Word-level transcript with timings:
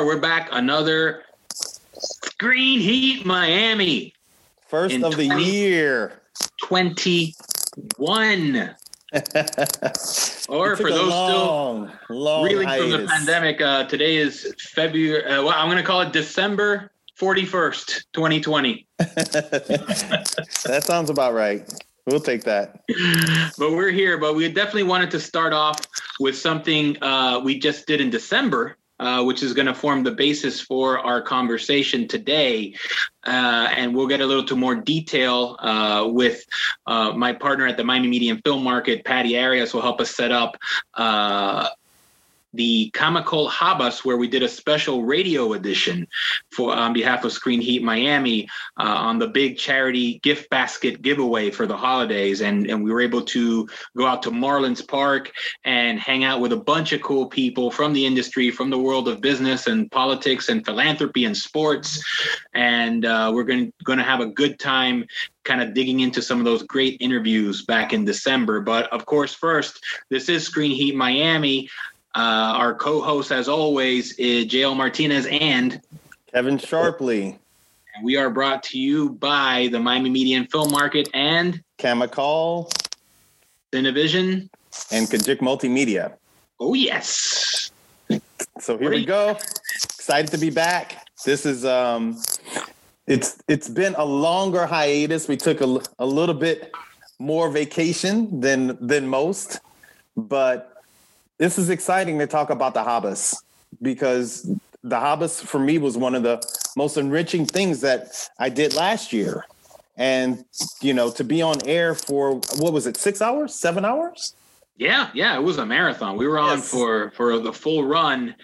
are. 0.00 0.06
We're 0.06 0.18
back. 0.18 0.48
Another 0.50 1.24
Screen 1.92 2.80
Heat 2.80 3.26
Miami. 3.26 4.14
First 4.66 5.02
of 5.02 5.16
the 5.16 5.26
year. 5.26 6.22
21. 6.62 7.34
Or 10.48 10.76
for 10.76 10.90
those 10.90 11.08
long, 11.08 11.92
long 12.08 12.46
still 12.46 12.58
reeling 12.58 12.68
from 12.68 12.90
the 12.90 13.06
pandemic, 13.08 13.60
uh, 13.60 13.84
today 13.84 14.16
is 14.16 14.52
February. 14.58 15.24
Uh, 15.24 15.42
well, 15.44 15.54
I'm 15.54 15.66
going 15.66 15.78
to 15.78 15.84
call 15.84 16.00
it 16.00 16.12
December 16.12 16.90
41st, 17.20 18.02
2020. 18.12 18.86
that 18.98 20.82
sounds 20.84 21.10
about 21.10 21.34
right. 21.34 21.72
We'll 22.06 22.20
take 22.20 22.42
that. 22.44 22.82
but 23.58 23.72
we're 23.72 23.90
here. 23.90 24.18
But 24.18 24.34
we 24.34 24.48
definitely 24.50 24.84
wanted 24.84 25.10
to 25.12 25.20
start 25.20 25.52
off 25.52 25.80
with 26.18 26.36
something 26.36 27.00
uh, 27.02 27.40
we 27.44 27.58
just 27.58 27.86
did 27.86 28.00
in 28.00 28.10
December, 28.10 28.76
uh, 29.00 29.24
which 29.24 29.42
is 29.42 29.54
going 29.54 29.66
to 29.66 29.74
form 29.74 30.04
the 30.04 30.12
basis 30.12 30.60
for 30.60 30.98
our 30.98 31.22
conversation 31.22 32.06
today. 32.06 32.74
Uh, 33.26 33.68
and 33.74 33.94
we'll 33.94 34.06
get 34.06 34.20
a 34.20 34.26
little 34.26 34.44
to 34.44 34.54
more 34.54 34.74
detail 34.74 35.56
uh, 35.60 36.06
with 36.06 36.44
uh, 36.86 37.12
my 37.12 37.32
partner 37.32 37.66
at 37.66 37.76
the 37.76 37.84
Miami 37.84 38.08
Media 38.08 38.32
and 38.32 38.42
Film 38.44 38.62
Market, 38.62 39.04
Patty 39.04 39.38
Arias, 39.38 39.74
will 39.74 39.82
help 39.82 40.00
us 40.00 40.10
set 40.10 40.32
up 40.32 40.56
uh, 40.94 41.68
the 42.52 42.90
Camacol 42.94 43.48
Habas, 43.48 44.04
where 44.04 44.16
we 44.16 44.28
did 44.28 44.42
a 44.42 44.48
special 44.48 45.04
radio 45.04 45.52
edition 45.52 46.06
for 46.50 46.74
on 46.74 46.92
behalf 46.92 47.24
of 47.24 47.32
Screen 47.32 47.60
Heat 47.60 47.82
Miami 47.82 48.48
uh, 48.78 48.84
on 48.84 49.18
the 49.18 49.28
big 49.28 49.56
charity 49.56 50.18
gift 50.22 50.50
basket 50.50 51.02
giveaway 51.02 51.50
for 51.50 51.66
the 51.66 51.76
holidays, 51.76 52.40
and 52.40 52.66
and 52.68 52.82
we 52.82 52.90
were 52.92 53.00
able 53.00 53.22
to 53.22 53.68
go 53.96 54.06
out 54.06 54.22
to 54.22 54.30
Marlins 54.30 54.86
Park 54.86 55.32
and 55.64 55.98
hang 56.00 56.24
out 56.24 56.40
with 56.40 56.52
a 56.52 56.56
bunch 56.56 56.92
of 56.92 57.02
cool 57.02 57.26
people 57.26 57.70
from 57.70 57.92
the 57.92 58.04
industry, 58.04 58.50
from 58.50 58.70
the 58.70 58.78
world 58.78 59.08
of 59.08 59.20
business 59.20 59.66
and 59.66 59.90
politics 59.90 60.48
and 60.48 60.64
philanthropy 60.64 61.24
and 61.24 61.36
sports, 61.36 62.02
and 62.54 63.04
uh, 63.04 63.30
we're 63.32 63.44
going 63.44 63.72
going 63.84 63.98
to 63.98 64.04
have 64.04 64.20
a 64.20 64.26
good 64.26 64.58
time 64.58 65.04
kind 65.44 65.62
of 65.62 65.74
digging 65.74 66.00
into 66.00 66.20
some 66.20 66.38
of 66.38 66.44
those 66.44 66.62
great 66.64 66.96
interviews 67.00 67.64
back 67.64 67.92
in 67.92 68.04
December. 68.04 68.60
But 68.60 68.92
of 68.92 69.06
course, 69.06 69.34
first, 69.34 69.82
this 70.08 70.28
is 70.28 70.44
Screen 70.44 70.70
Heat 70.70 70.94
Miami. 70.94 71.68
Uh, 72.14 72.54
our 72.56 72.74
co-host, 72.74 73.30
as 73.30 73.48
always, 73.48 74.14
is 74.14 74.46
JL 74.46 74.76
Martinez, 74.76 75.26
and 75.30 75.80
Kevin 76.32 76.58
Sharpley, 76.58 77.38
we 78.02 78.16
are 78.16 78.30
brought 78.30 78.62
to 78.64 78.78
you 78.78 79.10
by 79.10 79.68
the 79.70 79.78
Miami 79.78 80.10
Media 80.10 80.38
and 80.38 80.50
Film 80.50 80.72
Market 80.72 81.08
and 81.14 81.62
Camacol, 81.78 82.70
Cinevision. 83.72 84.48
and 84.90 85.06
Kajik 85.06 85.38
Multimedia. 85.38 86.14
Oh 86.58 86.74
yes, 86.74 87.70
So 88.58 88.76
here 88.76 88.90
we 88.90 89.04
go. 89.04 89.36
Excited 89.84 90.30
to 90.32 90.38
be 90.38 90.50
back. 90.50 91.06
This 91.24 91.46
is 91.46 91.64
um 91.64 92.20
it's 93.06 93.38
it's 93.48 93.68
been 93.68 93.94
a 93.96 94.04
longer 94.04 94.66
hiatus. 94.66 95.28
We 95.28 95.36
took 95.36 95.60
a, 95.60 95.80
a 95.98 96.06
little 96.06 96.34
bit 96.34 96.72
more 97.18 97.50
vacation 97.50 98.40
than 98.40 98.76
than 98.84 99.06
most, 99.06 99.60
but 100.16 100.69
this 101.40 101.58
is 101.58 101.70
exciting 101.70 102.18
to 102.18 102.26
talk 102.26 102.50
about 102.50 102.74
the 102.74 102.80
Habas 102.80 103.34
because 103.80 104.42
the 104.84 104.96
Habas 104.96 105.40
for 105.40 105.58
me 105.58 105.78
was 105.78 105.96
one 105.96 106.14
of 106.14 106.22
the 106.22 106.38
most 106.76 106.98
enriching 106.98 107.46
things 107.46 107.80
that 107.80 108.28
I 108.38 108.50
did 108.50 108.74
last 108.74 109.10
year. 109.10 109.46
And 109.96 110.44
you 110.82 110.92
know, 110.92 111.10
to 111.12 111.24
be 111.24 111.40
on 111.40 111.56
air 111.66 111.94
for 111.94 112.34
what 112.58 112.74
was 112.74 112.86
it, 112.86 112.98
six 112.98 113.22
hours, 113.22 113.54
seven 113.54 113.86
hours? 113.86 114.34
Yeah, 114.80 115.10
yeah. 115.12 115.36
It 115.36 115.42
was 115.42 115.58
a 115.58 115.66
marathon. 115.66 116.16
We 116.16 116.26
were 116.26 116.38
on 116.38 116.56
Yes. 116.56 116.70
for 116.70 117.10
for 117.10 117.38
the 117.38 117.52
full 117.52 117.84
run 117.84 118.34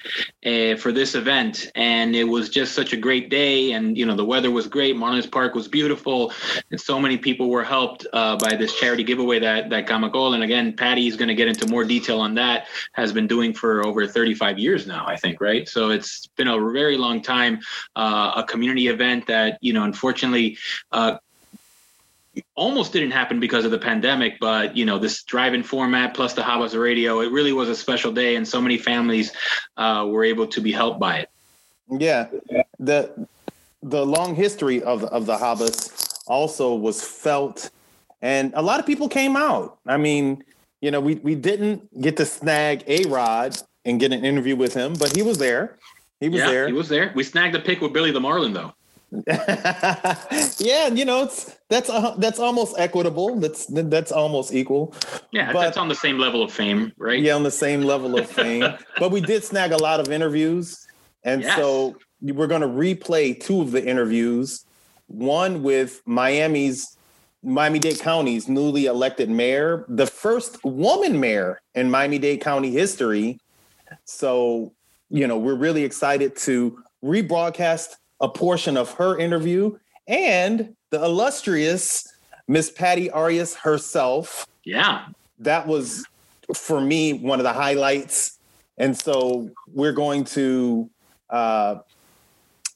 uh, 0.44 0.76
for 0.76 0.92
this 0.92 1.14
event, 1.14 1.72
and 1.74 2.14
it 2.14 2.24
was 2.24 2.50
just 2.50 2.74
such 2.74 2.92
a 2.92 2.96
great 2.98 3.30
day. 3.30 3.72
And 3.72 3.96
you 3.96 4.04
know, 4.04 4.14
the 4.14 4.24
weather 4.24 4.50
was 4.50 4.68
great. 4.68 4.96
Marlins 4.96 5.30
Park 5.30 5.54
was 5.54 5.66
beautiful, 5.66 6.30
and 6.70 6.78
so 6.78 7.00
many 7.00 7.16
people 7.16 7.48
were 7.48 7.64
helped 7.64 8.06
uh, 8.12 8.36
by 8.36 8.54
this 8.54 8.78
charity 8.78 9.02
giveaway 9.02 9.38
that 9.38 9.70
that 9.70 9.86
Camacol. 9.86 10.34
And 10.34 10.42
again, 10.44 10.76
Patty 10.76 11.06
is 11.06 11.16
going 11.16 11.28
to 11.28 11.34
get 11.34 11.48
into 11.48 11.66
more 11.68 11.84
detail 11.84 12.20
on 12.20 12.34
that. 12.34 12.66
Has 12.92 13.14
been 13.14 13.26
doing 13.26 13.54
for 13.54 13.86
over 13.86 14.06
35 14.06 14.58
years 14.58 14.86
now, 14.86 15.06
I 15.06 15.16
think, 15.16 15.40
right? 15.40 15.66
So 15.66 15.88
it's 15.88 16.26
been 16.36 16.48
a 16.48 16.70
very 16.70 16.98
long 16.98 17.22
time. 17.22 17.60
Uh, 17.96 18.32
a 18.36 18.44
community 18.44 18.88
event 18.88 19.26
that 19.28 19.56
you 19.62 19.72
know, 19.72 19.84
unfortunately. 19.84 20.58
Almost 22.54 22.92
didn't 22.92 23.12
happen 23.12 23.40
because 23.40 23.64
of 23.64 23.70
the 23.70 23.78
pandemic, 23.78 24.38
but 24.40 24.76
you 24.76 24.84
know 24.84 24.98
this 24.98 25.22
drive-in 25.22 25.62
format 25.62 26.14
plus 26.14 26.34
the 26.34 26.42
Habas 26.42 26.78
radio, 26.78 27.20
it 27.20 27.30
really 27.32 27.52
was 27.52 27.68
a 27.68 27.76
special 27.76 28.12
day, 28.12 28.36
and 28.36 28.46
so 28.46 28.60
many 28.60 28.78
families 28.78 29.32
uh, 29.76 30.06
were 30.08 30.24
able 30.24 30.46
to 30.46 30.60
be 30.60 30.72
helped 30.72 31.00
by 31.00 31.18
it. 31.18 31.30
Yeah, 31.88 32.28
the 32.78 33.26
the 33.82 34.04
long 34.04 34.34
history 34.34 34.82
of 34.82 35.04
of 35.04 35.26
the 35.26 35.36
Habas 35.36 36.18
also 36.26 36.74
was 36.74 37.02
felt, 37.02 37.70
and 38.20 38.52
a 38.54 38.62
lot 38.62 38.80
of 38.80 38.86
people 38.86 39.08
came 39.08 39.36
out. 39.36 39.78
I 39.86 39.96
mean, 39.96 40.44
you 40.80 40.90
know, 40.90 41.00
we 41.00 41.16
we 41.16 41.34
didn't 41.34 42.00
get 42.00 42.16
to 42.18 42.26
snag 42.26 42.84
A-Rod 42.86 43.56
and 43.84 44.00
get 44.00 44.12
an 44.12 44.24
interview 44.24 44.56
with 44.56 44.74
him, 44.74 44.94
but 44.94 45.14
he 45.16 45.22
was 45.22 45.38
there. 45.38 45.78
He 46.20 46.28
was 46.28 46.40
yeah, 46.40 46.50
there. 46.50 46.66
he 46.66 46.72
was 46.72 46.88
there. 46.88 47.12
We 47.14 47.22
snagged 47.22 47.54
a 47.54 47.60
pic 47.60 47.80
with 47.80 47.92
Billy 47.92 48.10
the 48.10 48.20
Marlin, 48.20 48.52
though. 48.52 48.72
yeah, 50.58 50.88
you 50.88 51.04
know, 51.04 51.22
it's 51.24 51.56
that's 51.68 51.88
uh, 51.90 52.14
that's 52.18 52.38
almost 52.38 52.74
equitable. 52.78 53.38
That's 53.40 53.66
that's 53.70 54.12
almost 54.12 54.52
equal. 54.54 54.94
Yeah, 55.30 55.52
But- 55.52 55.62
that's 55.62 55.76
on 55.76 55.88
the 55.88 55.94
same 55.94 56.18
level 56.18 56.42
of 56.42 56.52
fame, 56.52 56.92
right? 56.98 57.20
Yeah, 57.20 57.34
on 57.34 57.42
the 57.42 57.50
same 57.50 57.82
level 57.82 58.18
of 58.18 58.28
fame. 58.28 58.64
but 58.98 59.10
we 59.10 59.20
did 59.20 59.44
snag 59.44 59.72
a 59.72 59.76
lot 59.76 60.00
of 60.00 60.08
interviews. 60.10 60.86
And 61.24 61.42
Yes. 61.42 61.56
so 61.56 61.96
we're 62.20 62.46
going 62.46 62.60
to 62.62 62.68
replay 62.68 63.38
two 63.38 63.60
of 63.60 63.72
the 63.72 63.84
interviews. 63.84 64.64
One 65.08 65.62
with 65.62 66.02
Miami's 66.06 66.96
Miami 67.42 67.78
Dade 67.78 68.00
County's 68.00 68.48
newly 68.48 68.86
elected 68.86 69.30
mayor, 69.30 69.84
the 69.88 70.06
first 70.06 70.62
woman 70.64 71.20
mayor 71.20 71.60
in 71.74 71.90
Miami 71.90 72.18
Dade 72.18 72.40
County 72.40 72.70
history. 72.72 73.38
So, 74.04 74.72
you 75.10 75.26
know, 75.28 75.38
we're 75.38 75.54
really 75.54 75.84
excited 75.84 76.36
to 76.38 76.82
rebroadcast 77.04 77.90
a 78.20 78.28
portion 78.28 78.76
of 78.76 78.92
her 78.94 79.18
interview 79.18 79.78
and 80.06 80.74
the 80.90 81.02
illustrious 81.04 82.06
Miss 82.48 82.70
Patty 82.70 83.10
Arias 83.10 83.54
herself. 83.54 84.46
Yeah, 84.64 85.06
that 85.40 85.66
was 85.66 86.04
for 86.54 86.80
me 86.80 87.12
one 87.14 87.40
of 87.40 87.44
the 87.44 87.52
highlights. 87.52 88.38
And 88.78 88.96
so 88.96 89.50
we're 89.72 89.92
going 89.92 90.24
to 90.24 90.88
uh 91.30 91.76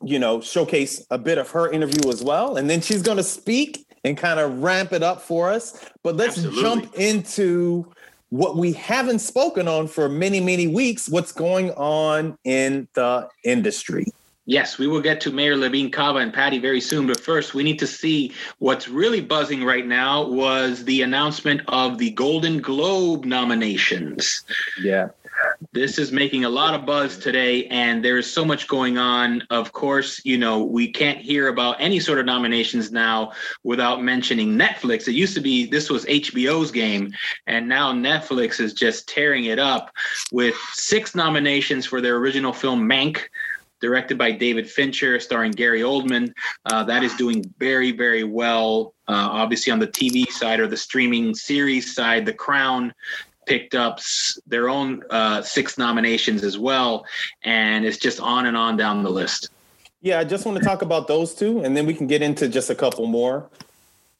you 0.02 0.18
know 0.18 0.40
showcase 0.40 1.06
a 1.10 1.18
bit 1.18 1.38
of 1.38 1.50
her 1.50 1.70
interview 1.70 2.10
as 2.10 2.22
well. 2.22 2.56
And 2.56 2.68
then 2.68 2.80
she's 2.80 3.02
going 3.02 3.18
to 3.18 3.22
speak 3.22 3.86
and 4.04 4.16
kind 4.16 4.40
of 4.40 4.62
ramp 4.62 4.92
it 4.92 5.02
up 5.02 5.20
for 5.20 5.50
us. 5.50 5.84
But 6.02 6.16
let's 6.16 6.38
Absolutely. 6.38 6.62
jump 6.62 6.94
into 6.94 7.92
what 8.30 8.56
we 8.56 8.72
haven't 8.72 9.18
spoken 9.18 9.68
on 9.68 9.88
for 9.88 10.08
many 10.08 10.40
many 10.40 10.68
weeks 10.68 11.08
what's 11.08 11.32
going 11.32 11.72
on 11.72 12.38
in 12.44 12.86
the 12.94 13.28
industry 13.44 14.06
Yes, 14.50 14.78
we 14.78 14.88
will 14.88 15.00
get 15.00 15.20
to 15.20 15.30
Mayor 15.30 15.56
Levine 15.56 15.92
Cava 15.92 16.18
and 16.18 16.34
Patty 16.34 16.58
very 16.58 16.80
soon, 16.80 17.06
but 17.06 17.20
first 17.20 17.54
we 17.54 17.62
need 17.62 17.78
to 17.78 17.86
see 17.86 18.32
what's 18.58 18.88
really 18.88 19.20
buzzing 19.20 19.62
right 19.62 19.86
now 19.86 20.26
was 20.26 20.84
the 20.86 21.02
announcement 21.02 21.60
of 21.68 21.98
the 21.98 22.10
Golden 22.10 22.60
Globe 22.60 23.24
nominations. 23.24 24.42
yeah 24.82 25.10
This 25.72 25.98
is 25.98 26.10
making 26.10 26.44
a 26.44 26.48
lot 26.48 26.74
of 26.74 26.84
buzz 26.84 27.16
today, 27.16 27.66
and 27.66 28.04
there 28.04 28.18
is 28.18 28.28
so 28.28 28.44
much 28.44 28.66
going 28.66 28.98
on. 28.98 29.44
Of 29.50 29.72
course, 29.72 30.20
you 30.24 30.36
know, 30.36 30.64
we 30.64 30.90
can't 30.90 31.18
hear 31.18 31.46
about 31.46 31.76
any 31.78 32.00
sort 32.00 32.18
of 32.18 32.26
nominations 32.26 32.90
now 32.90 33.30
without 33.62 34.02
mentioning 34.02 34.58
Netflix. 34.58 35.06
It 35.06 35.12
used 35.12 35.34
to 35.34 35.40
be 35.40 35.66
this 35.66 35.90
was 35.90 36.04
HBO's 36.06 36.72
game, 36.72 37.12
and 37.46 37.68
now 37.68 37.92
Netflix 37.92 38.58
is 38.58 38.72
just 38.72 39.08
tearing 39.08 39.44
it 39.44 39.60
up 39.60 39.92
with 40.32 40.56
six 40.72 41.14
nominations 41.14 41.86
for 41.86 42.00
their 42.00 42.16
original 42.16 42.52
film, 42.52 42.88
Mank. 42.88 43.28
Directed 43.80 44.18
by 44.18 44.32
David 44.32 44.70
Fincher, 44.70 45.18
starring 45.18 45.52
Gary 45.52 45.80
Oldman. 45.80 46.32
Uh, 46.66 46.84
that 46.84 47.02
is 47.02 47.14
doing 47.14 47.44
very, 47.58 47.92
very 47.92 48.24
well. 48.24 48.94
Uh, 49.08 49.28
obviously, 49.30 49.72
on 49.72 49.78
the 49.78 49.88
TV 49.88 50.26
side 50.30 50.60
or 50.60 50.66
the 50.66 50.76
streaming 50.76 51.34
series 51.34 51.94
side, 51.94 52.26
The 52.26 52.34
Crown 52.34 52.92
picked 53.46 53.74
up 53.74 53.98
their 54.46 54.68
own 54.68 55.02
uh, 55.10 55.42
six 55.42 55.78
nominations 55.78 56.44
as 56.44 56.58
well, 56.58 57.04
and 57.42 57.84
it's 57.84 57.96
just 57.96 58.20
on 58.20 58.46
and 58.46 58.56
on 58.56 58.76
down 58.76 59.02
the 59.02 59.10
list. 59.10 59.48
Yeah, 60.02 60.18
I 60.18 60.24
just 60.24 60.46
want 60.46 60.58
to 60.58 60.64
talk 60.64 60.82
about 60.82 61.08
those 61.08 61.34
two, 61.34 61.60
and 61.60 61.76
then 61.76 61.86
we 61.86 61.94
can 61.94 62.06
get 62.06 62.22
into 62.22 62.48
just 62.48 62.70
a 62.70 62.74
couple 62.74 63.06
more. 63.06 63.48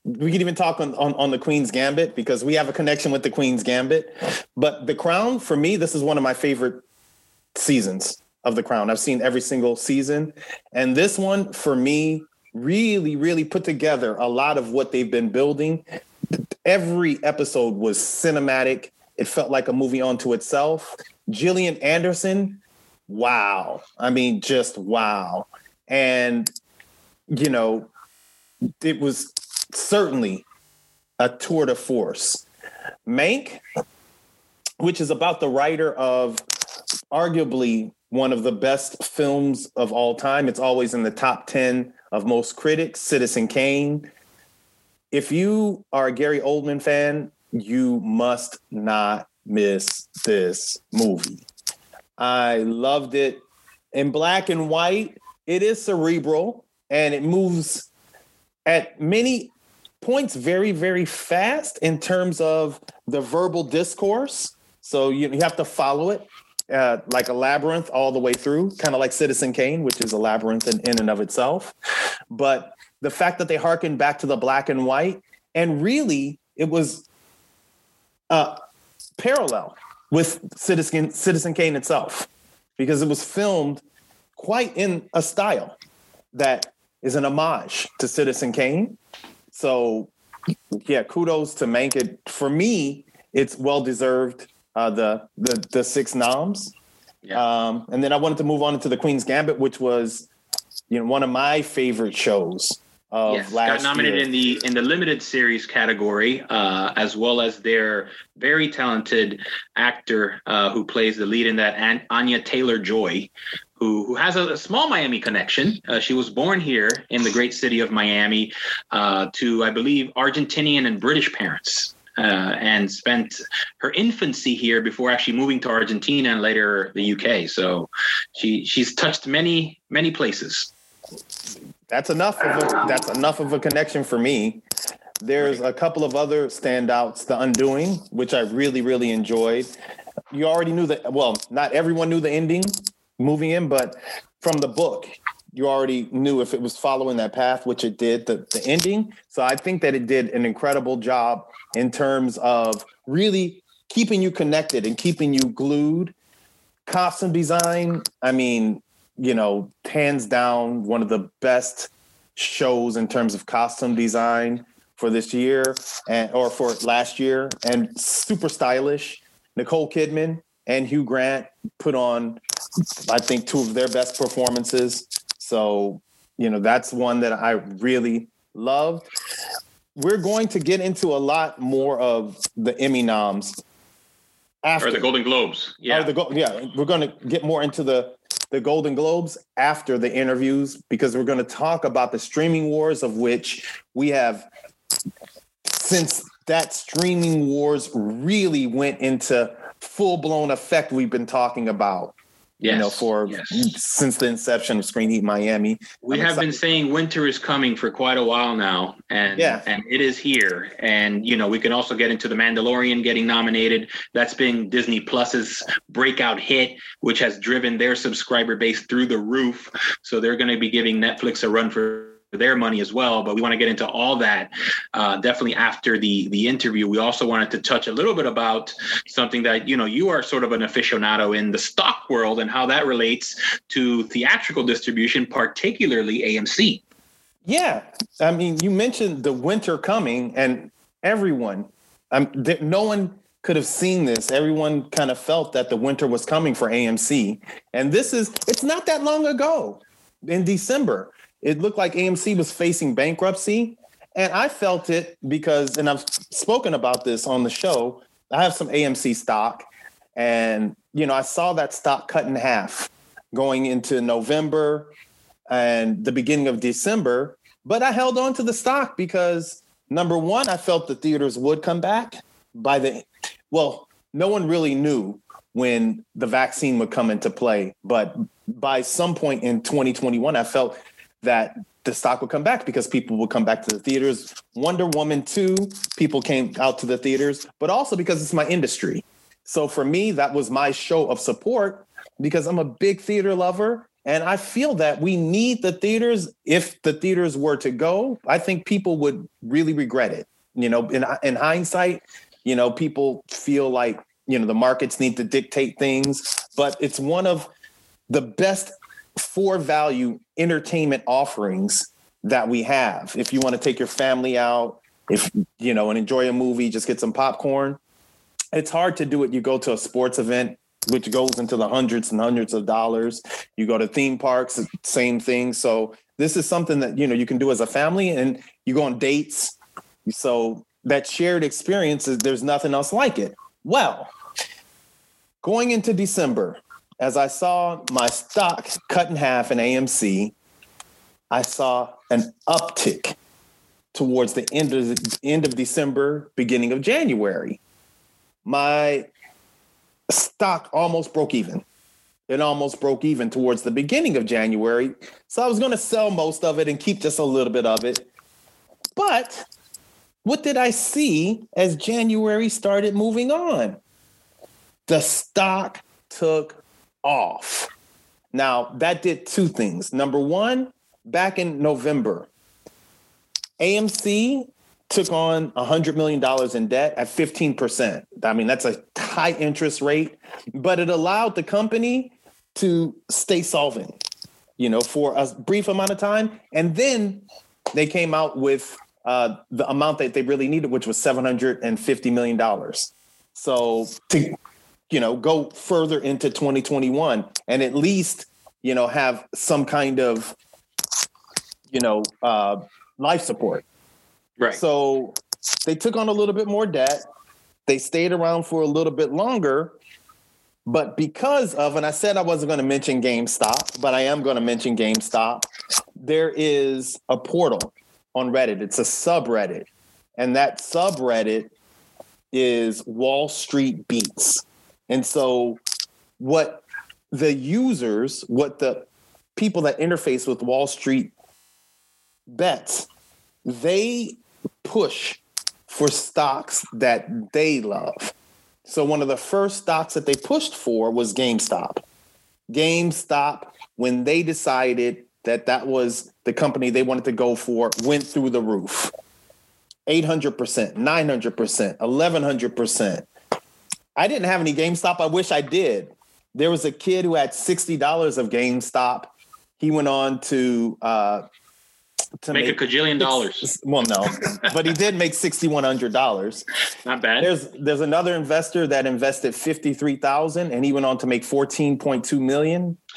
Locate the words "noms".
96.14-96.72, 183.02-183.60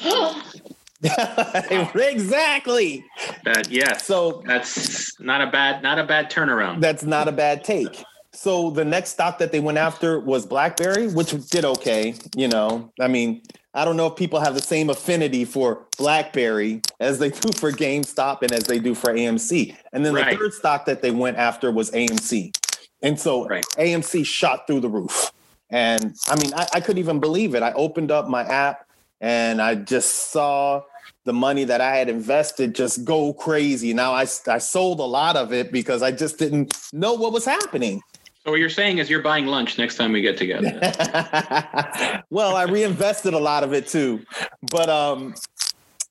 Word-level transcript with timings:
exactly. 1.94 3.04
That 3.44 3.70
yeah. 3.70 3.96
So 3.98 4.42
that's 4.46 5.20
not 5.20 5.42
a 5.42 5.50
bad 5.50 5.82
not 5.82 5.98
a 5.98 6.04
bad 6.04 6.30
turnaround. 6.30 6.80
That's 6.80 7.04
not 7.04 7.28
a 7.28 7.32
bad 7.32 7.62
take. 7.62 8.02
So 8.34 8.70
the 8.70 8.84
next 8.84 9.10
stock 9.10 9.38
that 9.38 9.52
they 9.52 9.60
went 9.60 9.78
after 9.78 10.18
was 10.18 10.44
BlackBerry, 10.44 11.08
which 11.08 11.30
did 11.48 11.64
okay. 11.64 12.14
You 12.36 12.48
know, 12.48 12.92
I 13.00 13.08
mean, 13.08 13.42
I 13.74 13.84
don't 13.84 13.96
know 13.96 14.06
if 14.06 14.16
people 14.16 14.40
have 14.40 14.54
the 14.54 14.62
same 14.62 14.90
affinity 14.90 15.44
for 15.44 15.86
BlackBerry 15.96 16.82
as 17.00 17.18
they 17.18 17.30
do 17.40 17.52
for 17.52 17.72
GameStop 17.72 18.42
and 18.42 18.52
as 18.52 18.64
they 18.64 18.78
do 18.78 18.94
for 18.94 19.12
AMC. 19.12 19.76
And 19.92 20.04
then 20.04 20.14
right. 20.14 20.32
the 20.32 20.36
third 20.36 20.54
stock 20.54 20.84
that 20.86 21.02
they 21.02 21.10
went 21.10 21.36
after 21.36 21.70
was 21.70 21.90
AMC. 21.92 22.56
And 23.02 23.18
so 23.18 23.46
right. 23.46 23.64
AMC 23.76 24.26
shot 24.26 24.66
through 24.66 24.80
the 24.80 24.88
roof. 24.88 25.32
And 25.70 26.16
I 26.28 26.36
mean, 26.36 26.54
I, 26.54 26.66
I 26.74 26.80
couldn't 26.80 26.98
even 26.98 27.20
believe 27.20 27.54
it. 27.54 27.62
I 27.62 27.72
opened 27.72 28.10
up 28.10 28.28
my 28.28 28.42
app 28.42 28.86
and 29.20 29.60
I 29.60 29.74
just 29.74 30.30
saw 30.30 30.82
the 31.24 31.32
money 31.32 31.64
that 31.64 31.80
I 31.80 31.96
had 31.96 32.08
invested 32.08 32.74
just 32.74 33.04
go 33.04 33.32
crazy. 33.32 33.94
Now 33.94 34.12
I, 34.12 34.26
I 34.46 34.58
sold 34.58 35.00
a 35.00 35.04
lot 35.04 35.36
of 35.36 35.52
it 35.52 35.72
because 35.72 36.02
I 36.02 36.12
just 36.12 36.38
didn't 36.38 36.78
know 36.92 37.14
what 37.14 37.32
was 37.32 37.44
happening. 37.44 38.02
So 38.44 38.50
what 38.50 38.60
you're 38.60 38.68
saying 38.68 38.98
is 38.98 39.08
you're 39.08 39.22
buying 39.22 39.46
lunch 39.46 39.78
next 39.78 39.96
time 39.96 40.12
we 40.12 40.20
get 40.20 40.36
together. 40.36 40.78
well, 42.30 42.56
I 42.56 42.64
reinvested 42.64 43.32
a 43.32 43.38
lot 43.38 43.64
of 43.64 43.72
it 43.72 43.88
too, 43.88 44.22
but 44.70 44.90
um, 44.90 45.34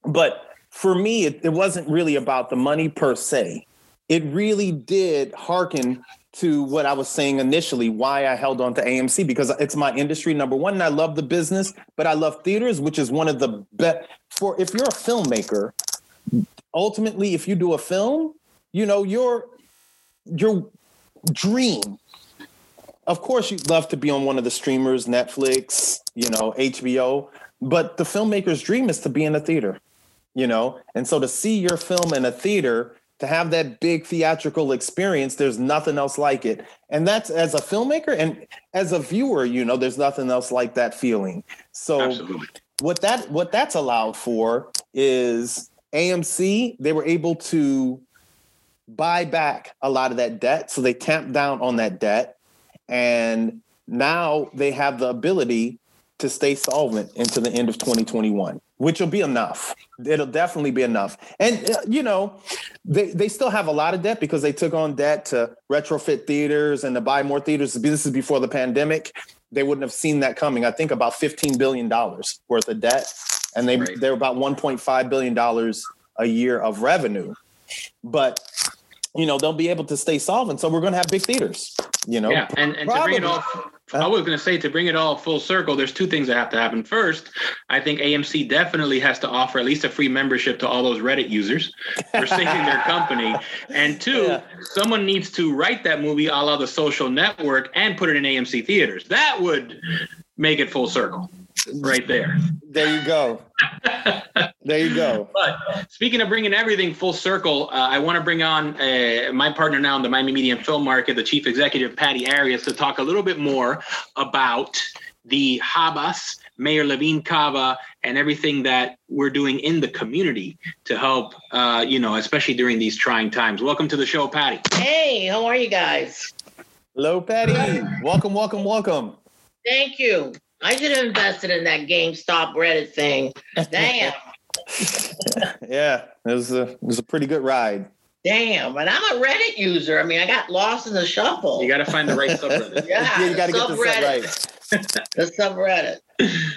but 0.04 0.56
for 0.72 0.96
me, 0.96 1.26
it, 1.26 1.42
it 1.44 1.54
wasn't 1.54 1.88
really 1.88 2.16
about 2.16 2.50
the 2.50 2.56
money 2.56 2.90
per 2.90 3.16
se. 3.16 3.68
It 4.10 4.24
really 4.24 4.72
did 4.72 5.32
hearken 5.36 6.04
to 6.34 6.64
what 6.64 6.88
I 6.88 6.94
was 6.94 7.08
saying 7.08 7.38
initially, 7.38 7.90
why 7.90 8.28
I 8.28 8.34
held 8.34 8.60
on 8.62 8.74
to 8.74 8.84
AMC 8.84 9.28
because 9.28 9.52
it's 9.60 9.76
my 9.76 9.94
industry 9.96 10.34
number 10.34 10.56
one, 10.56 10.74
and 10.74 10.82
I 10.82 10.88
love 10.88 11.16
the 11.16 11.22
business, 11.22 11.72
but 11.96 12.08
I 12.08 12.14
love 12.14 12.44
theaters, 12.44 12.82
which 12.82 12.98
is 12.98 13.12
one 13.12 13.28
of 13.28 13.38
the 13.38 13.64
best. 13.74 14.08
For 14.32 14.60
if 14.60 14.74
you're 14.74 14.86
a 14.86 14.88
filmmaker, 14.88 15.72
ultimately, 16.74 17.36
if 17.36 17.48
you 17.48 17.54
do 17.54 17.74
a 17.74 17.78
film, 17.78 18.34
you 18.72 18.88
know 18.88 19.04
your 19.04 19.46
your 20.26 20.68
dream 21.32 22.00
of 23.08 23.22
course 23.22 23.52
you'd 23.52 23.70
love 23.70 23.88
to 23.88 23.98
be 23.98 24.10
on 24.10 24.24
one 24.24 24.38
of 24.38 24.44
the 24.44 24.52
streamers 24.52 25.06
netflix 25.06 26.02
you 26.16 26.30
know 26.30 26.54
hbo 26.58 27.30
but 27.62 27.98
the 27.98 28.04
filmmaker's 28.04 28.62
dream 28.62 28.90
is 28.90 29.00
to 29.00 29.10
be 29.10 29.24
in 29.24 29.36
a 29.36 29.40
theater 29.40 29.80
you 30.34 30.48
know? 30.48 30.80
And 30.96 31.08
so 31.08 31.20
to 31.20 31.28
see 31.28 31.60
your 31.60 31.78
film 31.78 32.14
in 32.14 32.26
a 32.26 32.32
theater 32.32 32.96
to 33.20 33.28
have 33.28 33.52
that 33.52 33.80
big 33.80 34.06
theatrical 34.06 34.72
experience 34.72 35.36
there's 35.36 35.60
nothing 35.60 35.98
else 35.98 36.18
like 36.18 36.46
it. 36.46 36.66
And 36.90 37.08
that's 37.08 37.30
as 37.30 37.54
a 37.54 37.60
filmmaker 37.60 38.18
and 38.18 38.46
as 38.74 38.92
a 38.92 39.00
viewer 39.00 39.46
you 39.46 39.64
know 39.64 39.78
there's 39.78 39.98
nothing 39.98 40.30
else 40.30 40.52
like 40.52 40.74
that 40.76 40.94
feeling. 40.94 41.44
So 41.72 42.02
Absolutely. 42.02 42.48
what 42.82 43.02
that 43.02 43.30
what 43.30 43.52
that's 43.52 43.76
allowed 43.76 44.18
for 44.18 44.72
is 44.94 45.70
amc 45.94 46.76
they 46.80 46.92
were 46.92 47.06
able 47.06 47.36
to 47.36 48.02
buy 48.88 49.24
back 49.26 49.76
a 49.82 49.90
lot 49.90 50.12
of 50.12 50.18
that 50.18 50.40
debt 50.40 50.70
so 50.70 50.82
they 50.82 50.94
tamped 50.94 51.32
down 51.32 51.62
on 51.62 51.76
that 51.76 52.00
debt 52.00 52.33
and 52.88 53.62
now 53.88 54.50
they 54.54 54.72
have 54.72 55.00
the 55.00 55.10
ability 55.10 55.80
to 56.20 56.30
stay 56.30 56.56
solvent 56.56 57.12
into 57.16 57.42
the 57.42 57.52
end 57.52 57.70
of 57.70 57.78
2021, 57.78 58.62
which 58.78 59.00
will 59.00 59.08
be 59.08 59.22
enough. 59.22 59.76
It'll 60.06 60.26
definitely 60.26 60.72
be 60.72 60.84
enough. 60.84 61.18
And, 61.40 61.70
uh, 61.70 61.82
you 61.88 62.04
know, 62.04 62.40
they, 62.86 63.12
they 63.12 63.28
still 63.28 63.50
have 63.50 63.68
a 63.68 63.72
lot 63.72 63.94
of 63.94 64.02
debt 64.02 64.20
because 64.20 64.42
they 64.42 64.54
took 64.54 64.74
on 64.74 64.96
debt 64.96 65.26
to 65.26 65.56
retrofit 65.72 66.26
theaters 66.26 66.84
and 66.84 66.96
to 66.96 67.02
buy 67.02 67.24
more 67.24 67.40
theaters. 67.40 67.74
This 67.74 68.06
is 68.06 68.12
before 68.12 68.40
the 68.40 68.48
pandemic. 68.48 69.12
They 69.52 69.64
wouldn't 69.64 69.84
have 69.84 69.92
seen 69.92 70.22
that 70.22 70.38
coming. 70.38 70.66
I 70.66 70.72
think 70.72 70.92
about 70.92 71.14
$15 71.14 71.58
billion 71.58 71.90
worth 71.90 72.68
of 72.68 72.80
debt. 72.80 73.06
And 73.56 73.68
they, 73.68 73.78
right. 73.78 74.00
they're 74.00 74.14
about 74.14 74.38
$1.5 74.38 75.10
billion 75.10 75.74
a 76.18 76.26
year 76.26 76.60
of 76.60 76.82
revenue. 76.82 77.34
But 78.04 78.40
you 79.16 79.26
know 79.26 79.38
they'll 79.38 79.54
be 79.54 79.70
able 79.70 79.86
to 79.86 79.98
stay 79.98 80.20
solvent. 80.20 80.60
So 80.60 80.70
we're 80.70 80.82
going 80.82 80.94
to 80.94 80.98
have 80.98 81.08
big 81.08 81.22
theaters 81.22 81.76
you 82.08 82.20
know? 82.20 82.32
Yeah 82.32 82.48
and, 82.58 82.76
and 82.76 82.90
to 82.90 83.02
bring 83.04 83.16
it 83.16 83.24
all 83.24 83.44
i 83.94 84.08
was 84.08 84.22
going 84.22 84.38
to 84.38 84.44
say 84.44 84.58
to 84.58 84.70
bring 84.70 84.88
it 84.88 84.96
all 84.96 85.16
full 85.16 85.40
circle 85.40 85.76
there's 85.76 85.92
two 85.92 86.08
things 86.08 86.28
that 86.28 86.36
have 86.36 86.50
to 86.50 86.58
happen. 86.58 86.84
First 86.84 87.32
i 87.70 87.80
think 87.80 88.00
amc 88.00 88.50
definitely 88.50 89.00
has 89.00 89.20
to 89.20 89.30
offer 89.30 89.60
at 89.60 89.66
least 89.66 89.84
a 89.84 89.90
free 89.90 90.08
membership 90.08 90.60
to 90.60 90.68
all 90.68 90.84
those 90.84 91.00
reddit 91.00 91.30
users 91.30 91.72
for 92.12 92.26
saving 92.26 92.46
their 92.46 92.82
company. 92.82 93.36
And 93.70 94.00
two 94.00 94.24
yeah. 94.24 94.42
someone 94.62 95.06
needs 95.06 95.32
to 95.32 95.54
write 95.54 95.84
that 95.84 96.02
movie 96.02 96.28
a 96.28 96.36
la 96.36 96.58
the 96.58 96.68
social 96.68 97.10
network 97.10 97.70
and 97.76 97.98
put 97.98 98.10
it 98.10 98.16
in 98.16 98.24
amc 98.24 98.66
theaters. 98.66 99.06
That 99.06 99.38
would 99.40 99.80
make 100.38 100.60
it 100.60 100.70
full 100.70 100.88
circle 100.88 101.30
right 101.76 102.08
there. 102.08 102.38
There 102.70 103.00
you 103.00 103.06
go. 103.06 103.42
there 104.64 104.80
you 104.80 104.96
go. 104.96 105.30
But 105.34 105.92
speaking 105.92 106.22
of 106.22 106.30
bringing 106.30 106.54
everything 106.54 106.94
full 106.94 107.14
circle, 107.14 107.70
uh, 107.72 107.90
I 107.90 108.00
want 108.00 108.18
to 108.18 108.24
bring 108.24 108.44
on 108.44 108.80
uh, 108.80 109.32
my 109.34 109.52
partner 109.52 109.80
now 109.80 109.96
in 109.96 110.02
the 110.02 110.10
Miami 110.10 110.32
Media 110.32 110.56
and 110.56 110.66
Film 110.66 110.84
Market, 110.84 111.16
the 111.16 111.24
chief 111.24 111.48
executive, 111.48 111.96
Patty 111.96 112.30
Arias, 112.32 112.64
to 112.64 112.74
talk 112.74 113.00
a 113.00 113.04
little 113.04 113.24
bit 113.24 113.40
more 113.40 113.84
about 114.16 114.82
the 115.26 115.62
Habas, 115.64 116.38
Mayor 116.58 116.84
Levine 116.84 117.22
Cava, 117.22 117.78
and 118.04 118.18
everything 118.18 118.64
that 118.64 118.98
we're 119.10 119.30
doing 119.30 119.60
in 119.60 119.80
the 119.80 119.88
community 119.88 120.58
to 120.86 120.98
help, 120.98 121.34
uh, 121.52 121.86
you 121.88 122.00
know, 122.00 122.16
especially 122.16 122.54
during 122.54 122.80
these 122.80 122.98
trying 122.98 123.32
times. 123.32 123.62
Welcome 123.62 123.88
to 123.90 123.98
the 123.98 124.06
show, 124.06 124.28
Patty. 124.28 124.62
Hey, 124.74 125.28
how 125.28 125.46
are 125.46 125.56
you 125.56 125.70
guys? 125.70 126.34
Hello, 126.96 127.22
Patty. 127.22 127.54
welcome, 128.02 128.34
welcome, 128.34 128.64
welcome. 128.64 129.16
Thank 129.66 129.98
you. 129.98 130.34
I 130.64 130.76
should 130.76 130.92
have 130.92 131.06
invested 131.06 131.52
in 131.52 131.64
that 131.66 131.82
GameStop 131.82 132.56
Reddit 132.56 132.90
thing. 132.90 133.34
Damn. 133.70 134.14
yeah, 135.68 136.06
it 136.26 136.34
was 136.34 136.52
a 136.52 136.64
it 136.64 136.84
was 136.84 137.00
a 137.00 137.04
pretty 137.04 137.26
good 137.26 137.42
ride. 137.42 137.88
Damn, 138.24 138.78
and 138.78 138.90
I'm 138.90 139.18
a 139.18 139.26
Reddit 139.26 139.58
user. 139.58 140.00
I 140.00 140.04
mean, 140.04 140.22
I 140.22 140.26
got 140.26 140.50
lost 140.50 140.88
in 140.88 140.94
the 140.94 141.06
shuffle. 141.06 141.62
You 141.62 141.68
got 141.68 141.80
to 141.80 141.86
find 141.86 142.08
the 142.08 142.16
right 142.16 142.30
subreddit. 142.40 142.88
yeah, 142.88 143.20
yeah, 143.20 143.30
you 143.30 143.36
got 143.36 143.48
to 143.48 143.52
get 143.52 143.68
the 143.68 143.76
sub 143.76 143.80
right. 143.80 144.22
the 145.16 145.32
subreddit. 145.38 146.00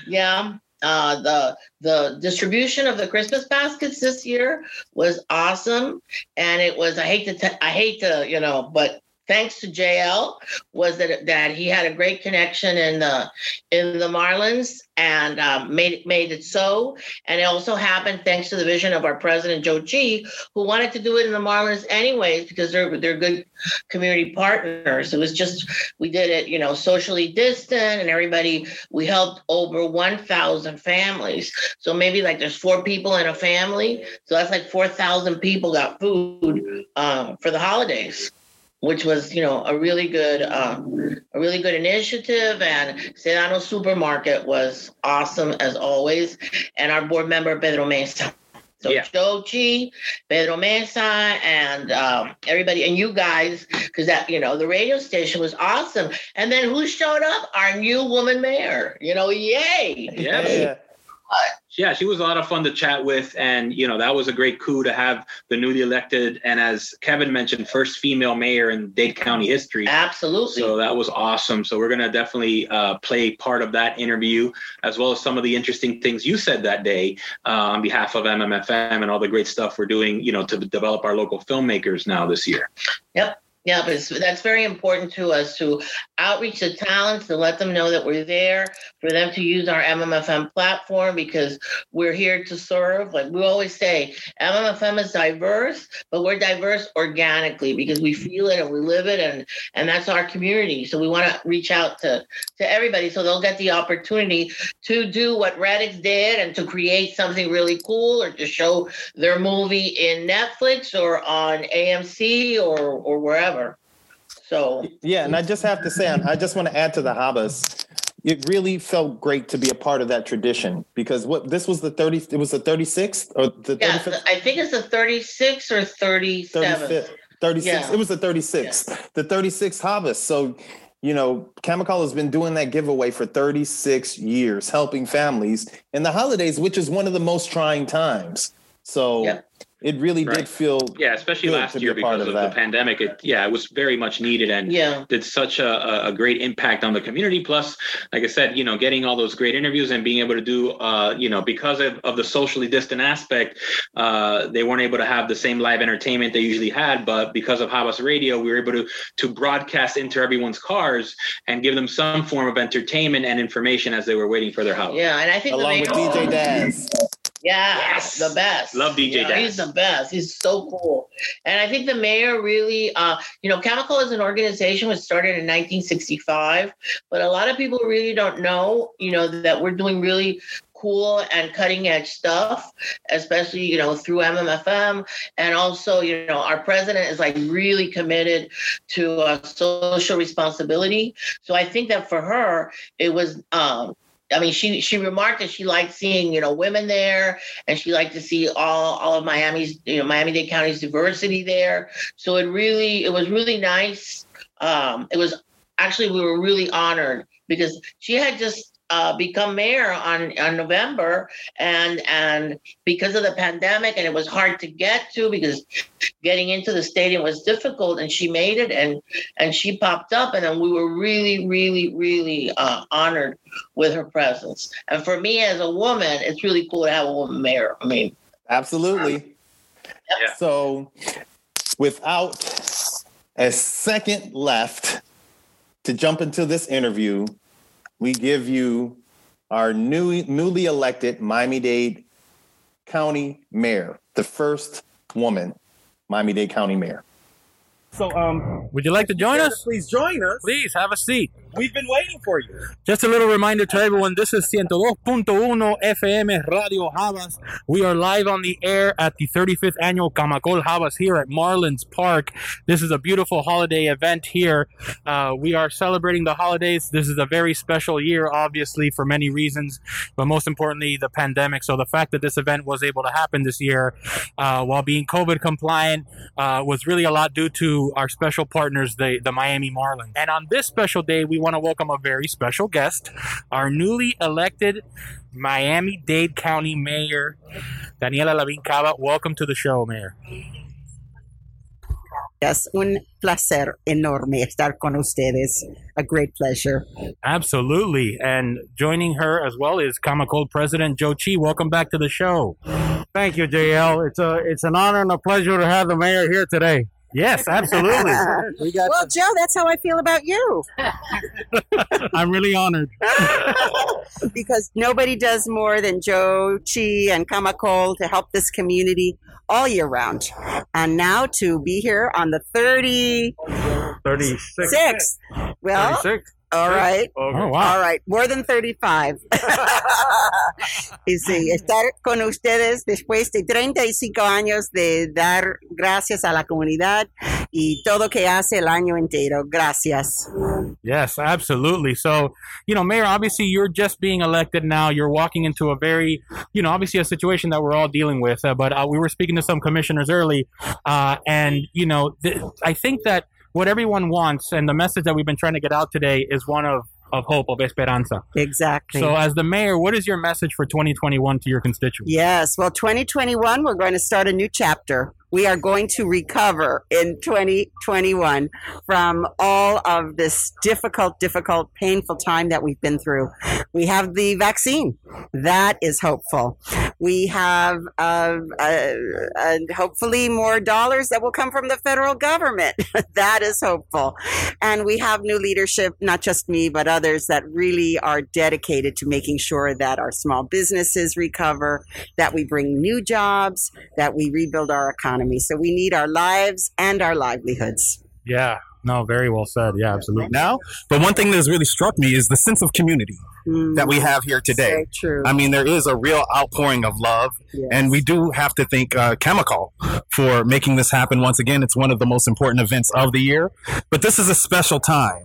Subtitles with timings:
[0.06, 0.58] Yeah.
[0.82, 4.62] Uh, the the distribution of the Christmas baskets this year
[4.94, 6.02] was awesome,
[6.36, 9.68] and it was I hate to t- I hate to you know, but thanks to
[9.68, 10.34] JL
[10.72, 13.30] was that that he had a great connection in the
[13.70, 16.96] in the Marlins and um, made made it so.
[17.26, 20.22] And it also happened thanks to the vision of our president Joe Chi,
[20.54, 23.44] who wanted to do it in the Marlins anyways because they're they're good
[23.88, 25.12] community partners.
[25.12, 29.86] It was just we did it, you know, socially distant, and everybody we helped over
[29.86, 31.52] one thousand families.
[31.78, 35.72] So maybe like there's four people in a family, so that's like four thousand people
[35.72, 38.30] got food um, for the holidays
[38.80, 40.80] which was you know a really good uh,
[41.32, 46.38] a really good initiative and Sedano Supermarket was awesome as always
[46.76, 48.34] and our board member Pedro Mesa
[48.80, 49.04] so yeah.
[49.12, 49.90] Joe Chi,
[50.28, 55.40] Pedro Mesa, and um, everybody, and you guys, because that you know the radio station
[55.40, 56.12] was awesome.
[56.34, 57.50] And then who showed up?
[57.54, 58.98] Our new woman mayor.
[59.00, 60.10] You know, yay!
[60.12, 60.76] Yeah.
[61.76, 64.28] Yeah, she was a lot of fun to chat with, and you know that was
[64.28, 68.70] a great coup to have the newly elected and as Kevin mentioned, first female mayor
[68.70, 69.86] in Dade County history.
[69.86, 70.62] Absolutely.
[70.62, 71.64] So that was awesome.
[71.64, 75.44] So we're gonna definitely uh, play part of that interview as well as some of
[75.44, 79.28] the interesting things you said that day uh, on behalf of MMFM and all the
[79.28, 82.70] great stuff we're doing, you know, to develop our local filmmakers now this year.
[83.14, 83.42] Yep.
[83.66, 85.82] Yeah, but that's very important to us to
[86.18, 88.68] outreach the talents, to let them know that we're there,
[89.00, 91.58] for them to use our MMFM platform because
[91.90, 93.12] we're here to serve.
[93.12, 98.60] Like we always say, MMFM is diverse, but we're diverse organically because we feel it
[98.60, 100.84] and we live it, and and that's our community.
[100.84, 102.24] So we want to reach out to
[102.58, 104.52] to everybody so they'll get the opportunity
[104.82, 109.40] to do what Radix did and to create something really cool or to show their
[109.40, 113.55] movie in Netflix or on AMC or or wherever.
[114.48, 117.12] So yeah, and I just have to say, I just want to add to the
[117.12, 117.84] Habas.
[118.22, 121.80] It really felt great to be a part of that tradition because what this was
[121.80, 125.22] the thirty, it was the thirty sixth or the yeah, I think it's the thirty
[125.22, 127.04] sixth or thirty seven.
[127.42, 127.66] 36.
[127.66, 127.92] Yeah.
[127.92, 128.88] It was the 36th.
[128.88, 128.96] Yeah.
[129.12, 130.16] The 36th Habas.
[130.16, 130.56] So,
[131.02, 136.12] you know, Camacol has been doing that giveaway for 36 years, helping families in the
[136.12, 138.54] holidays, which is one of the most trying times.
[138.84, 139.40] So, yeah
[139.82, 140.38] it really right.
[140.38, 143.66] did feel yeah especially last year because of, of the pandemic it yeah it was
[143.66, 145.04] very much needed and yeah.
[145.08, 147.44] did such a, a great impact on the community.
[147.44, 147.76] Plus
[148.12, 150.72] like i said you know getting all those great interviews and being able to do
[150.72, 153.58] uh, you know because of, of the socially distant aspect
[153.96, 157.60] uh, they weren't able to have the same live entertainment they usually had but because
[157.60, 161.14] of Habas radio we were able to to broadcast into everyone's cars
[161.48, 164.74] and give them some form of entertainment and information as they were waiting for their
[164.74, 164.94] house.
[164.94, 166.88] Yeah and i think along with dj daz
[167.46, 168.18] yeah, yes.
[168.18, 168.74] the best.
[168.74, 170.10] Love DJ yeah, He's the best.
[170.10, 171.08] He's so cool.
[171.44, 175.38] And I think the mayor really, uh, you know, Camacol as an organization was started
[175.38, 176.72] in 1965,
[177.08, 180.40] but a lot of people really don't know, you know, that we're doing really
[180.74, 182.72] cool and cutting edge stuff,
[183.10, 185.06] especially, you know, through MMFM.
[185.38, 188.50] And also, you know, our president is like really committed
[188.88, 191.14] to uh, social responsibility.
[191.42, 193.94] So I think that for her, it was, um,
[194.32, 197.92] I mean, she she remarked that she liked seeing you know women there, and she
[197.92, 201.90] liked to see all all of Miami's you know Miami Dade County's diversity there.
[202.16, 204.26] So it really it was really nice.
[204.60, 205.42] Um, it was
[205.78, 211.28] actually we were really honored because she had just uh, become mayor on, on November,
[211.58, 215.64] and and because of the pandemic, and it was hard to get to because
[216.22, 219.02] getting into the stadium was difficult, and she made it, and
[219.38, 223.38] and she popped up, and then we were really, really, really uh, honored
[223.74, 224.72] with her presence.
[224.88, 227.76] And for me as a woman, it's really cool to have a woman mayor.
[227.80, 228.14] I mean,
[228.48, 229.34] absolutely.
[230.20, 230.34] Yeah.
[230.34, 230.92] So,
[231.78, 232.44] without
[233.36, 235.02] a second left
[235.84, 237.26] to jump into this interview
[237.98, 238.96] we give you
[239.50, 242.04] our new, newly elected Miami Dade
[242.84, 244.82] County Mayor, the first
[245.14, 245.54] woman
[246.08, 247.02] Miami Dade County Mayor.
[247.92, 249.62] So, um, would you like to join us?
[249.62, 250.38] Please join us.
[250.42, 251.32] Please have a seat.
[251.56, 252.66] We've been waiting for you.
[252.84, 257.38] Just a little reminder to everyone this is 102.1 FM Radio Havas.
[257.66, 261.90] We are live on the air at the 35th annual Camacol Havas here at Marlins
[261.90, 262.30] Park.
[262.66, 264.68] This is a beautiful holiday event here.
[265.06, 266.90] Uh, we are celebrating the holidays.
[266.90, 269.80] This is a very special year, obviously, for many reasons,
[270.14, 271.64] but most importantly, the pandemic.
[271.64, 273.94] So the fact that this event was able to happen this year
[274.36, 278.96] uh, while being COVID compliant uh, was really a lot due to our special partners,
[278.96, 280.12] the, the Miami Marlins.
[280.14, 283.08] And on this special day, we want to welcome a very special guest,
[283.52, 284.82] our newly elected
[285.32, 287.36] Miami Dade County Mayor,
[288.00, 288.94] Daniella Levine Cava.
[288.98, 290.16] Welcome to the show, Mayor.
[292.40, 295.64] Es un placer enorme estar con ustedes.
[295.96, 296.84] A great pleasure.
[297.22, 298.18] Absolutely.
[298.20, 301.36] And joining her as well is Camacol President Joe Chi.
[301.38, 302.56] Welcome back to the show.
[303.14, 304.04] Thank you, JL.
[304.08, 306.86] It's a it's an honor and a pleasure to have the mayor here today.
[307.16, 308.12] Yes, absolutely.
[308.60, 310.62] we got well, Joe, that's how I feel about you.
[312.12, 312.90] I'm really honored.
[314.34, 319.16] because nobody does more than Joe Chi and Camacol to help this community
[319.48, 320.28] all year round.
[320.74, 323.34] And now to be here on the 30,
[324.04, 325.16] 36th.
[325.62, 326.35] Well, 36.
[326.52, 327.10] All right.
[327.16, 327.74] Oh, wow.
[327.74, 328.00] All right.
[328.06, 329.18] More than 35.
[331.06, 337.08] y sí, estar con ustedes después de 35 años de dar gracias a la comunidad
[337.50, 339.44] y todo que hace el año entero.
[339.46, 340.30] Gracias.
[340.82, 341.94] Yes, absolutely.
[341.94, 342.34] So,
[342.66, 344.90] you know, Mayor, obviously you're just being elected now.
[344.90, 348.44] You're walking into a very, you know, obviously a situation that we're all dealing with.
[348.44, 350.46] Uh, but uh, we were speaking to some commissioners early,
[350.84, 353.24] uh, and, you know, th- I think that
[353.56, 356.46] what everyone wants and the message that we've been trying to get out today is
[356.46, 358.22] one of of hope of esperanza.
[358.34, 359.00] Exactly.
[359.00, 362.12] So as the mayor, what is your message for 2021 to your constituents?
[362.12, 366.84] Yes, well 2021 we're going to start a new chapter we are going to recover
[366.90, 368.48] in 2021
[368.84, 373.30] from all of this difficult, difficult, painful time that we've been through.
[373.72, 374.98] We have the vaccine.
[375.32, 376.58] That is hopeful.
[376.98, 378.94] We have uh, uh,
[379.38, 382.76] uh, hopefully more dollars that will come from the federal government.
[383.14, 384.14] that is hopeful.
[384.62, 389.06] And we have new leadership, not just me, but others that really are dedicated to
[389.06, 391.84] making sure that our small businesses recover,
[392.16, 395.38] that we bring new jobs, that we rebuild our economy economy.
[395.38, 398.02] So we need our lives and our livelihoods.
[398.26, 398.58] Yeah.
[398.84, 399.74] No, very well said.
[399.76, 400.28] Yeah, absolutely.
[400.30, 403.74] Now, but one thing that has really struck me is the sense of community mm,
[403.74, 404.86] that we have here today.
[404.94, 405.24] true.
[405.26, 407.68] I mean, there is a real outpouring of love, yes.
[407.72, 409.72] and we do have to thank uh, Camacol
[410.14, 411.20] for making this happen.
[411.20, 413.50] Once again, it's one of the most important events of the year,
[413.90, 415.24] but this is a special time.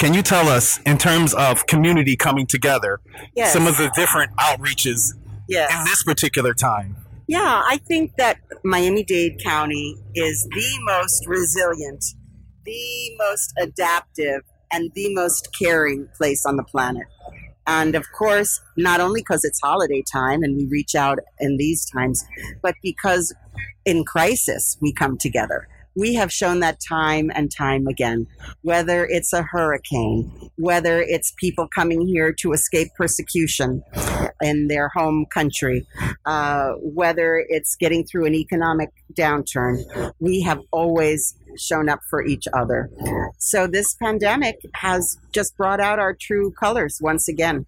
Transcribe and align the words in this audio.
Can 0.00 0.12
you 0.12 0.22
tell 0.22 0.48
us, 0.48 0.80
in 0.84 0.98
terms 0.98 1.34
of 1.34 1.66
community 1.66 2.16
coming 2.16 2.48
together, 2.48 2.98
yes. 3.36 3.52
some 3.52 3.68
of 3.68 3.76
the 3.76 3.92
different 3.94 4.32
outreaches 4.38 5.14
yes. 5.48 5.72
in 5.72 5.84
this 5.84 6.02
particular 6.02 6.52
time? 6.52 6.96
Yeah, 7.26 7.62
I 7.66 7.78
think 7.88 8.16
that 8.18 8.38
Miami 8.64 9.02
Dade 9.02 9.40
County 9.42 9.96
is 10.14 10.46
the 10.50 10.78
most 10.84 11.26
resilient, 11.26 12.04
the 12.64 13.16
most 13.18 13.54
adaptive, 13.58 14.42
and 14.70 14.90
the 14.94 15.14
most 15.14 15.48
caring 15.58 16.08
place 16.16 16.44
on 16.44 16.56
the 16.56 16.64
planet. 16.64 17.06
And 17.66 17.94
of 17.94 18.04
course, 18.12 18.60
not 18.76 19.00
only 19.00 19.20
because 19.20 19.42
it's 19.44 19.60
holiday 19.62 20.02
time 20.12 20.42
and 20.42 20.54
we 20.56 20.66
reach 20.66 20.94
out 20.94 21.18
in 21.40 21.56
these 21.56 21.88
times, 21.88 22.22
but 22.62 22.74
because 22.82 23.34
in 23.86 24.04
crisis 24.04 24.76
we 24.82 24.92
come 24.92 25.16
together 25.16 25.66
we 25.96 26.14
have 26.14 26.32
shown 26.32 26.60
that 26.60 26.78
time 26.80 27.30
and 27.34 27.50
time 27.50 27.86
again. 27.86 28.26
Whether 28.62 29.06
it's 29.06 29.32
a 29.32 29.42
hurricane, 29.42 30.50
whether 30.56 31.00
it's 31.00 31.32
people 31.38 31.68
coming 31.68 32.06
here 32.06 32.32
to 32.40 32.52
escape 32.52 32.88
persecution 32.96 33.82
in 34.42 34.68
their 34.68 34.88
home 34.88 35.26
country, 35.32 35.86
uh, 36.24 36.72
whether 36.80 37.44
it's 37.48 37.76
getting 37.76 38.04
through 38.04 38.26
an 38.26 38.34
economic 38.34 38.90
downturn, 39.12 39.84
we 40.18 40.42
have 40.42 40.60
always 40.70 41.34
shown 41.56 41.88
up 41.88 42.00
for 42.08 42.24
each 42.24 42.46
other. 42.52 42.90
So 43.38 43.66
this 43.66 43.94
pandemic 43.94 44.56
has 44.74 45.18
just 45.32 45.56
brought 45.56 45.80
out 45.80 45.98
our 45.98 46.14
true 46.14 46.52
colors 46.52 46.98
once 47.00 47.28
again. 47.28 47.66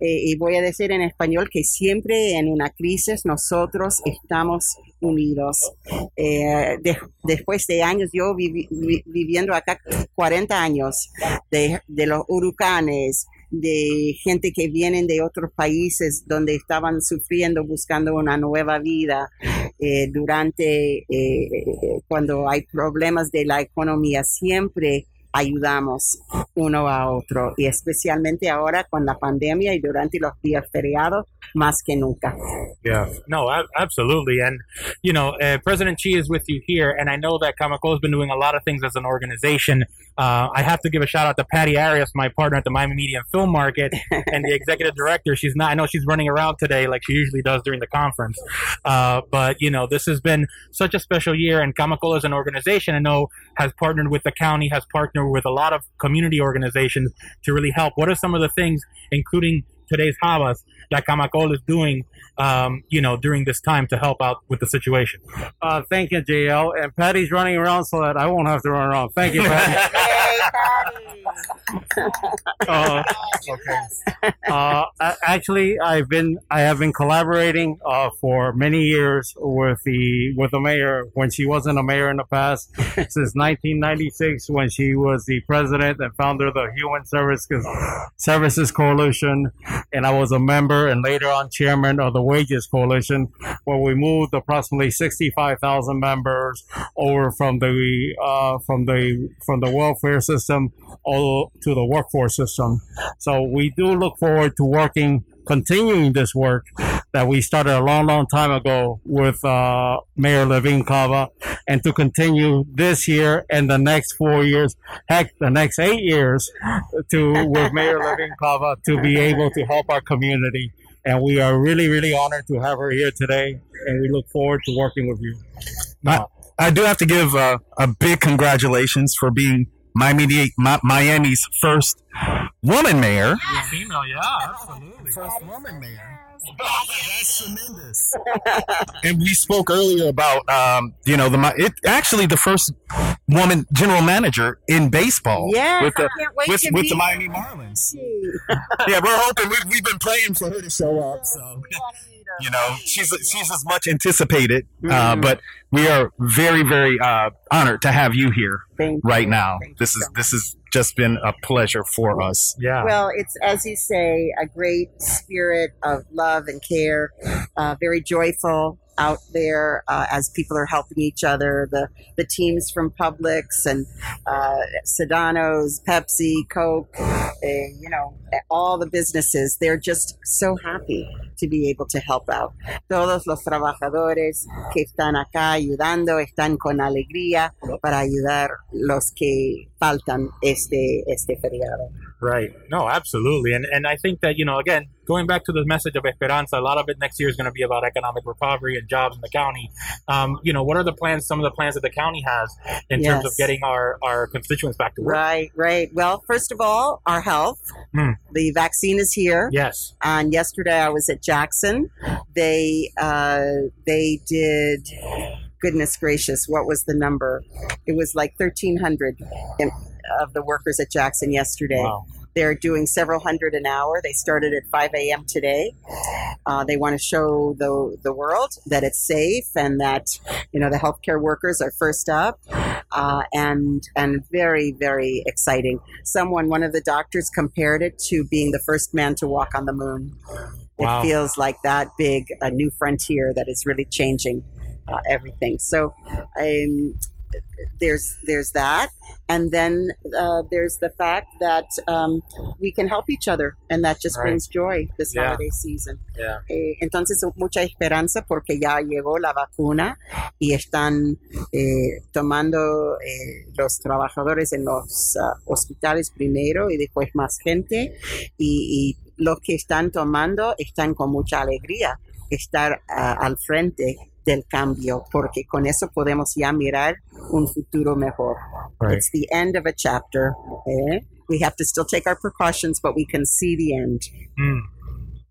Eh, 0.00 0.30
y 0.30 0.36
voy 0.38 0.56
a 0.56 0.62
decir 0.62 0.90
en 0.92 1.02
español 1.02 1.48
que 1.50 1.64
siempre 1.64 2.36
en 2.36 2.48
una 2.48 2.70
crisis 2.70 3.24
nosotros 3.24 4.00
estamos 4.04 4.76
unidos. 5.00 5.72
Eh, 6.16 6.78
de, 6.82 6.98
después 7.24 7.66
de 7.66 7.82
años, 7.82 8.10
yo 8.12 8.34
vivi, 8.34 8.68
viviendo 9.06 9.54
acá 9.54 9.80
40 10.14 10.60
años 10.60 11.10
de, 11.50 11.80
de 11.86 12.06
los 12.06 12.24
huracanes, 12.28 13.26
de 13.50 14.14
gente 14.22 14.52
que 14.52 14.68
vienen 14.68 15.06
de 15.06 15.22
otros 15.22 15.50
países 15.54 16.24
donde 16.26 16.54
estaban 16.54 17.00
sufriendo, 17.02 17.64
buscando 17.64 18.14
una 18.14 18.36
nueva 18.36 18.78
vida 18.78 19.30
eh, 19.78 20.08
durante 20.12 21.04
eh, 21.08 21.48
cuando 22.08 22.48
hay 22.48 22.62
problemas 22.62 23.30
de 23.30 23.44
la 23.44 23.60
economía. 23.60 24.24
Siempre 24.24 25.06
ayudamos 25.36 26.18
uno 26.54 26.88
a 26.88 27.10
otro 27.10 27.52
y 27.58 27.66
especialmente 27.66 28.48
ahora 28.48 28.84
con 28.84 29.04
la 29.04 29.18
pandemia 29.18 29.74
y 29.74 29.80
durante 29.80 30.18
los 30.18 30.32
días 30.40 30.64
feriados 30.72 31.26
más 31.54 31.82
que 31.84 31.96
nunca. 31.96 32.34
Yeah, 32.84 33.08
no, 33.28 33.48
absolutely. 33.76 34.40
And, 34.40 34.60
you 35.02 35.12
know, 35.12 35.30
uh, 35.40 35.58
President 35.58 35.98
Chi 36.02 36.18
is 36.18 36.28
with 36.28 36.44
you 36.48 36.60
here, 36.66 36.90
and 36.90 37.08
I 37.10 37.16
know 37.16 37.38
that 37.38 37.54
Camacol 37.60 37.92
has 37.92 38.00
been 38.00 38.10
doing 38.10 38.30
a 38.30 38.36
lot 38.36 38.54
of 38.54 38.62
things 38.64 38.82
as 38.84 38.94
an 38.94 39.04
organization. 39.04 39.84
Uh, 40.18 40.48
I 40.54 40.62
have 40.62 40.80
to 40.80 40.90
give 40.90 41.02
a 41.02 41.06
shout 41.06 41.26
out 41.26 41.36
to 41.36 41.44
Patty 41.44 41.78
Arias, 41.78 42.10
my 42.14 42.28
partner 42.28 42.56
at 42.56 42.64
the 42.64 42.70
Miami 42.70 42.94
Media 42.94 43.18
and 43.18 43.28
Film 43.28 43.50
Market, 43.50 43.92
and 44.10 44.44
the 44.44 44.54
executive 44.54 44.94
director. 44.94 45.36
She's 45.36 45.54
not, 45.54 45.70
I 45.70 45.74
know 45.74 45.86
she's 45.86 46.04
running 46.06 46.28
around 46.28 46.56
today 46.58 46.86
like 46.86 47.02
she 47.04 47.12
usually 47.12 47.42
does 47.42 47.62
during 47.64 47.80
the 47.80 47.86
conference. 47.86 48.38
Uh, 48.84 49.22
but, 49.30 49.56
you 49.60 49.70
know, 49.70 49.86
this 49.86 50.06
has 50.06 50.20
been 50.20 50.46
such 50.72 50.94
a 50.94 50.98
special 50.98 51.34
year, 51.34 51.60
and 51.60 51.74
Camacol 51.74 52.16
as 52.16 52.24
an 52.24 52.32
organization, 52.32 52.94
I 52.94 52.98
know, 52.98 53.28
has 53.56 53.72
partnered 53.78 54.10
with 54.10 54.22
the 54.22 54.32
county, 54.32 54.68
has 54.68 54.84
partnered 54.92 55.25
with 55.30 55.44
a 55.44 55.50
lot 55.50 55.72
of 55.72 55.82
community 55.98 56.40
organizations 56.40 57.12
to 57.44 57.52
really 57.52 57.70
help. 57.70 57.92
What 57.96 58.08
are 58.08 58.14
some 58.14 58.34
of 58.34 58.40
the 58.40 58.48
things, 58.48 58.82
including 59.10 59.64
today's 59.88 60.16
Havas, 60.22 60.64
that 60.90 61.04
Camacol 61.06 61.52
is 61.52 61.60
doing, 61.66 62.04
um, 62.38 62.82
you 62.88 63.00
know, 63.00 63.16
during 63.16 63.44
this 63.44 63.60
time 63.60 63.86
to 63.88 63.96
help 63.96 64.20
out 64.20 64.38
with 64.48 64.60
the 64.60 64.66
situation? 64.66 65.20
Uh, 65.62 65.82
thank 65.90 66.10
you, 66.10 66.22
JL. 66.22 66.72
And 66.80 66.94
Patty's 66.96 67.30
running 67.30 67.56
around 67.56 67.84
so 67.84 68.00
that 68.00 68.16
I 68.16 68.26
won't 68.26 68.48
have 68.48 68.62
to 68.62 68.70
run 68.70 68.88
around. 68.88 69.10
Thank 69.10 69.34
you, 69.34 69.42
Patty. 69.42 69.94
Uh, 72.68 73.02
okay. 73.48 74.32
Uh, 74.48 74.84
actually, 75.00 75.78
I've 75.78 76.08
been 76.08 76.38
I 76.50 76.60
have 76.60 76.78
been 76.78 76.92
collaborating 76.92 77.78
uh, 77.84 78.10
for 78.20 78.52
many 78.52 78.82
years 78.84 79.34
with 79.36 79.78
the 79.84 80.34
with 80.36 80.50
the 80.50 80.60
mayor 80.60 81.04
when 81.14 81.30
she 81.30 81.46
wasn't 81.46 81.78
a 81.78 81.82
mayor 81.82 82.10
in 82.10 82.16
the 82.16 82.24
past 82.24 82.74
since 82.94 83.34
1996 83.34 84.48
when 84.50 84.68
she 84.68 84.94
was 84.94 85.26
the 85.26 85.40
president 85.42 86.00
and 86.00 86.14
founder 86.14 86.48
of 86.48 86.54
the 86.54 86.70
Human 86.76 87.04
Services 87.04 87.66
Services 88.16 88.70
Coalition, 88.70 89.50
and 89.92 90.06
I 90.06 90.18
was 90.18 90.32
a 90.32 90.38
member 90.38 90.88
and 90.88 91.02
later 91.02 91.28
on 91.28 91.50
chairman 91.50 92.00
of 92.00 92.12
the 92.12 92.22
Wages 92.22 92.66
Coalition, 92.66 93.32
where 93.64 93.78
we 93.78 93.94
moved 93.94 94.34
approximately 94.34 94.90
65,000 94.90 95.98
members 95.98 96.64
over 96.96 97.30
from 97.30 97.58
the 97.58 98.14
uh, 98.20 98.58
from 98.58 98.86
the 98.86 99.30
from 99.44 99.60
the 99.60 99.70
welfare 99.70 100.20
system 100.20 100.72
all 101.04 101.25
to 101.62 101.74
the 101.74 101.84
workforce 101.84 102.36
system. 102.36 102.80
So 103.18 103.42
we 103.42 103.70
do 103.76 103.86
look 103.94 104.18
forward 104.18 104.56
to 104.56 104.64
working, 104.64 105.24
continuing 105.46 106.12
this 106.12 106.34
work 106.34 106.66
that 107.12 107.26
we 107.26 107.40
started 107.40 107.74
a 107.74 107.82
long, 107.82 108.06
long 108.06 108.26
time 108.26 108.50
ago 108.50 109.00
with 109.04 109.42
uh, 109.44 109.98
Mayor 110.16 110.44
Levine 110.44 110.84
Cava, 110.84 111.30
and 111.66 111.82
to 111.82 111.92
continue 111.92 112.64
this 112.72 113.08
year 113.08 113.46
and 113.50 113.70
the 113.70 113.78
next 113.78 114.12
four 114.12 114.44
years, 114.44 114.76
heck, 115.08 115.32
the 115.38 115.50
next 115.50 115.78
eight 115.78 116.02
years, 116.02 116.50
to 117.10 117.46
with 117.48 117.72
Mayor 117.72 117.98
Levine 118.06 118.34
Cava 118.38 118.76
to 118.84 119.00
be 119.00 119.18
able 119.18 119.50
to 119.50 119.62
help 119.64 119.86
our 119.88 120.02
community. 120.02 120.72
And 121.04 121.22
we 121.22 121.40
are 121.40 121.58
really, 121.58 121.88
really 121.88 122.12
honored 122.12 122.46
to 122.48 122.60
have 122.60 122.78
her 122.78 122.90
here 122.90 123.12
today, 123.16 123.60
and 123.86 124.02
we 124.02 124.08
look 124.10 124.28
forward 124.28 124.60
to 124.66 124.76
working 124.76 125.08
with 125.08 125.20
you. 125.20 125.38
I, 126.04 126.24
I 126.58 126.70
do 126.70 126.82
have 126.82 126.98
to 126.98 127.06
give 127.06 127.34
uh, 127.34 127.58
a 127.78 127.86
big 127.86 128.20
congratulations 128.20 129.14
for 129.18 129.30
being 129.30 129.68
Miami, 129.96 130.52
Miami's 130.82 131.48
first 131.58 132.02
woman 132.62 133.00
mayor. 133.00 133.36
Female, 133.70 134.06
yeah, 134.06 134.20
absolutely. 134.42 135.10
First 135.10 135.42
woman 135.46 135.80
mayor. 135.80 136.20
That's 136.58 137.42
tremendous. 137.42 138.14
and 139.04 139.18
we 139.18 139.28
spoke 139.28 139.70
earlier 139.70 140.08
about, 140.08 140.48
um, 140.48 140.94
you 141.06 141.16
know, 141.16 141.28
the 141.28 141.54
it 141.56 141.72
actually 141.86 142.26
the 142.26 142.36
first 142.36 142.72
woman 143.26 143.66
general 143.72 144.02
manager 144.02 144.58
in 144.68 144.90
baseball. 144.90 145.50
Yes, 145.52 145.82
with 145.84 145.94
the 145.94 146.04
I 146.04 146.08
can't 146.18 146.36
wait 146.36 146.48
with, 146.48 146.60
to 146.60 146.70
with 146.72 146.88
the 146.90 146.96
Miami 146.96 147.28
Marlins. 147.28 147.94
yeah, 148.86 149.00
we're 149.02 149.18
hoping 149.18 149.48
we've, 149.48 149.64
we've 149.70 149.84
been 149.84 149.98
praying 149.98 150.34
for 150.34 150.50
her 150.50 150.60
to 150.60 150.70
show 150.70 151.00
up. 151.00 151.24
So 151.24 151.62
you 152.40 152.50
know, 152.50 152.76
she's 152.84 153.08
she's 153.30 153.50
as 153.50 153.64
much 153.64 153.86
anticipated, 153.86 154.66
uh, 154.84 155.14
Mhm. 155.16 155.22
but 155.22 155.40
we 155.70 155.88
are 155.88 156.10
very 156.18 156.62
very 156.62 156.98
uh, 157.00 157.30
honored 157.50 157.82
to 157.82 157.92
have 157.92 158.14
you 158.14 158.30
here 158.30 158.60
Thank 158.76 159.04
right 159.04 159.24
you. 159.24 159.30
now. 159.30 159.58
Thank 159.60 159.70
you 159.70 159.76
This 159.78 159.96
is 159.96 160.04
so 160.04 160.12
this 160.14 160.30
has 160.32 160.56
just 160.72 160.96
been 160.96 161.16
a 161.24 161.32
pleasure 161.42 161.84
for 161.84 162.20
us. 162.22 162.54
Yeah. 162.58 162.84
Well, 162.84 163.10
it's 163.14 163.34
as 163.42 163.64
you 163.64 163.76
say, 163.76 164.32
a 164.40 164.46
great 164.46 164.90
spirit 165.00 165.70
of 165.82 166.04
love 166.12 166.44
and 166.48 166.60
care. 166.66 167.10
Uh, 167.56 167.76
very 167.80 168.00
joyful 168.02 168.78
out 168.98 169.18
there 169.34 169.84
uh, 169.88 170.06
as 170.10 170.30
people 170.30 170.56
are 170.56 170.64
helping 170.66 170.98
each 170.98 171.22
other. 171.24 171.68
The 171.70 171.88
the 172.16 172.24
teams 172.24 172.70
from 172.70 172.90
Publix 172.90 173.64
and 173.66 173.86
uh, 174.26 174.56
Sedano's, 174.86 175.80
Pepsi, 175.86 176.48
Coke, 176.50 176.94
uh, 176.98 177.30
you 177.42 177.88
know, 177.90 178.14
all 178.50 178.78
the 178.78 178.86
businesses. 178.86 179.58
They're 179.60 179.76
just 179.78 180.18
so 180.24 180.56
happy 180.56 181.08
to 181.36 181.48
be 181.48 181.70
able 181.70 181.86
to 181.86 181.98
help 181.98 182.28
out. 182.28 182.52
Todos 182.88 183.26
los 183.26 183.42
trabajadores 183.42 184.46
que 184.72 184.82
están 184.82 185.16
acá 185.16 185.52
ayudando 185.52 186.18
están 186.18 186.56
con 186.56 186.80
alegría 186.80 187.54
para 187.80 188.00
ayudar 188.00 188.50
los 188.72 189.12
que 189.14 189.68
faltan 189.78 190.28
este 190.42 191.04
este 191.06 191.36
feriado. 191.36 191.90
Right. 192.20 192.52
No, 192.70 192.88
absolutely. 192.88 193.52
And 193.52 193.66
and 193.72 193.86
I 193.86 193.96
think 193.96 194.20
that, 194.20 194.36
you 194.36 194.44
know, 194.44 194.58
again, 194.58 194.88
going 195.06 195.26
back 195.26 195.44
to 195.44 195.52
the 195.52 195.64
message 195.64 195.96
of 195.96 196.04
Esperanza, 196.04 196.58
a 196.58 196.60
lot 196.60 196.78
of 196.78 196.88
it 196.88 196.98
next 196.98 197.18
year 197.18 197.28
is 197.28 197.36
going 197.36 197.46
to 197.46 197.52
be 197.52 197.62
about 197.62 197.84
economic 197.84 198.24
recovery 198.26 198.76
and 198.76 198.88
jobs 198.88 199.16
in 199.16 199.22
the 199.22 199.28
county. 199.28 199.70
Um, 200.08 200.38
you 200.42 200.52
know, 200.52 200.62
what 200.62 200.76
are 200.76 200.84
the 200.84 200.92
plans, 200.92 201.26
some 201.26 201.38
of 201.38 201.44
the 201.44 201.50
plans 201.50 201.74
that 201.74 201.82
the 201.82 201.90
county 201.90 202.22
has 202.26 202.54
in 202.90 203.02
terms 203.02 203.24
of 203.24 203.32
getting 203.36 203.60
our, 203.62 203.98
our 204.02 204.26
constituents 204.26 204.76
back 204.76 204.94
to 204.96 205.02
work? 205.02 205.14
Right, 205.14 205.50
right. 205.54 205.88
Well, 205.94 206.22
first 206.26 206.52
of 206.52 206.60
all, 206.60 207.02
our 207.06 207.20
health. 207.20 207.60
Hmm. 207.94 208.12
The 208.32 208.50
vaccine 208.52 208.98
is 208.98 209.12
here. 209.12 209.48
Yes. 209.52 209.94
And 210.02 210.32
yesterday 210.32 210.78
I 210.78 210.88
was 210.90 211.08
at 211.08 211.22
Jackson. 211.22 211.90
They 212.34 212.92
uh, 213.00 213.44
they 213.86 214.20
did. 214.26 214.88
Goodness 215.58 215.96
gracious, 215.96 216.44
what 216.46 216.66
was 216.66 216.84
the 216.84 216.94
number? 216.94 217.42
It 217.86 217.96
was 217.96 218.14
like 218.14 218.34
thirteen 218.38 218.76
hundred 218.76 219.16
of 220.20 220.34
the 220.34 220.42
workers 220.42 220.78
at 220.78 220.90
Jackson 220.90 221.32
yesterday. 221.32 221.82
Wow. 221.82 222.04
They're 222.36 222.54
doing 222.54 222.86
several 222.86 223.18
hundred 223.18 223.54
an 223.54 223.64
hour. 223.64 224.00
They 224.04 224.12
started 224.12 224.52
at 224.52 224.64
5 224.70 224.90
a.m. 224.94 225.24
today. 225.26 225.72
Uh, 226.44 226.64
they 226.64 226.76
want 226.76 226.92
to 226.92 227.02
show 227.02 227.56
the 227.58 227.96
the 228.02 228.12
world 228.12 228.52
that 228.66 228.84
it's 228.84 228.98
safe 228.98 229.48
and 229.56 229.80
that 229.80 230.06
you 230.52 230.60
know 230.60 230.68
the 230.68 230.76
healthcare 230.76 231.18
workers 231.18 231.62
are 231.62 231.70
first 231.70 232.10
up, 232.10 232.38
uh, 232.92 233.22
and 233.32 233.88
and 233.96 234.22
very 234.30 234.70
very 234.72 235.22
exciting. 235.24 235.80
Someone, 236.04 236.50
one 236.50 236.62
of 236.62 236.72
the 236.72 236.82
doctors, 236.82 237.30
compared 237.30 237.82
it 237.82 237.98
to 238.10 238.22
being 238.24 238.52
the 238.52 238.60
first 238.60 238.92
man 238.92 239.14
to 239.14 239.26
walk 239.26 239.54
on 239.54 239.64
the 239.64 239.72
moon. 239.72 240.14
Wow. 240.78 241.00
It 241.00 241.06
feels 241.06 241.38
like 241.38 241.56
that 241.64 241.88
big 241.96 242.26
a 242.42 242.50
new 242.50 242.70
frontier 242.70 243.32
that 243.34 243.48
is 243.48 243.64
really 243.64 243.86
changing 243.86 244.44
uh, 244.86 245.00
everything. 245.08 245.58
So. 245.58 245.94
Um, 246.38 246.98
there's 247.80 248.16
there's 248.26 248.52
that, 248.52 248.90
and 249.28 249.50
then 249.50 249.88
uh, 250.18 250.42
there's 250.50 250.78
the 250.78 250.90
fact 250.90 251.28
that 251.40 251.66
um, 251.88 252.22
we 252.60 252.72
can 252.72 252.88
help 252.88 253.08
each 253.10 253.28
other, 253.28 253.56
and 253.70 253.84
that 253.84 254.00
just 254.00 254.16
Right. 254.16 254.24
brings 254.30 254.48
joy 254.48 254.88
this 254.98 255.14
Yeah. 255.14 255.26
holiday 255.34 255.50
season. 255.50 255.98
Yeah. 256.18 256.38
Eh, 256.48 256.76
entonces 256.80 257.22
mucha 257.36 257.62
esperanza 257.62 258.22
porque 258.26 258.58
ya 258.58 258.80
llegó 258.80 259.18
la 259.18 259.32
vacuna 259.32 259.98
y 260.38 260.52
están 260.54 261.18
eh, 261.52 262.02
tomando 262.12 262.96
eh, 263.00 263.46
los 263.56 263.78
trabajadores 263.80 264.52
en 264.52 264.64
los 264.64 265.16
ah, 265.16 265.34
hospitales 265.46 266.10
primero 266.10 266.70
y 266.70 266.76
después 266.76 267.10
más 267.14 267.38
gente 267.38 267.96
y, 268.38 268.96
y 268.98 269.12
los 269.16 269.40
que 269.40 269.54
están 269.54 269.90
tomando 269.90 270.54
están 270.58 270.94
con 270.94 271.10
mucha 271.10 271.40
alegría 271.42 271.98
estar 272.30 272.82
ah, 272.88 273.16
al 273.20 273.36
frente 273.38 273.96
del 274.26 274.44
cambio 274.50 275.04
porque 275.12 275.44
con 275.48 275.66
eso 275.66 275.88
podemos 275.94 276.34
ya 276.36 276.52
mirar 276.52 276.96
un 277.30 277.46
futuro 277.46 277.94
mejor. 277.96 278.36
Right. 278.80 278.96
It's 278.98 279.10
the 279.12 279.26
end 279.32 279.56
of 279.56 279.64
a 279.66 279.72
chapter. 279.72 280.34
eh? 280.66 281.00
We 281.28 281.38
have 281.40 281.56
to 281.56 281.64
still 281.64 281.84
take 281.84 282.06
our 282.06 282.16
precautions, 282.16 282.80
but 282.80 282.94
we 282.94 283.06
can 283.06 283.24
see 283.24 283.56
the 283.56 283.74
end. 283.74 284.02
Mm. 284.38 284.60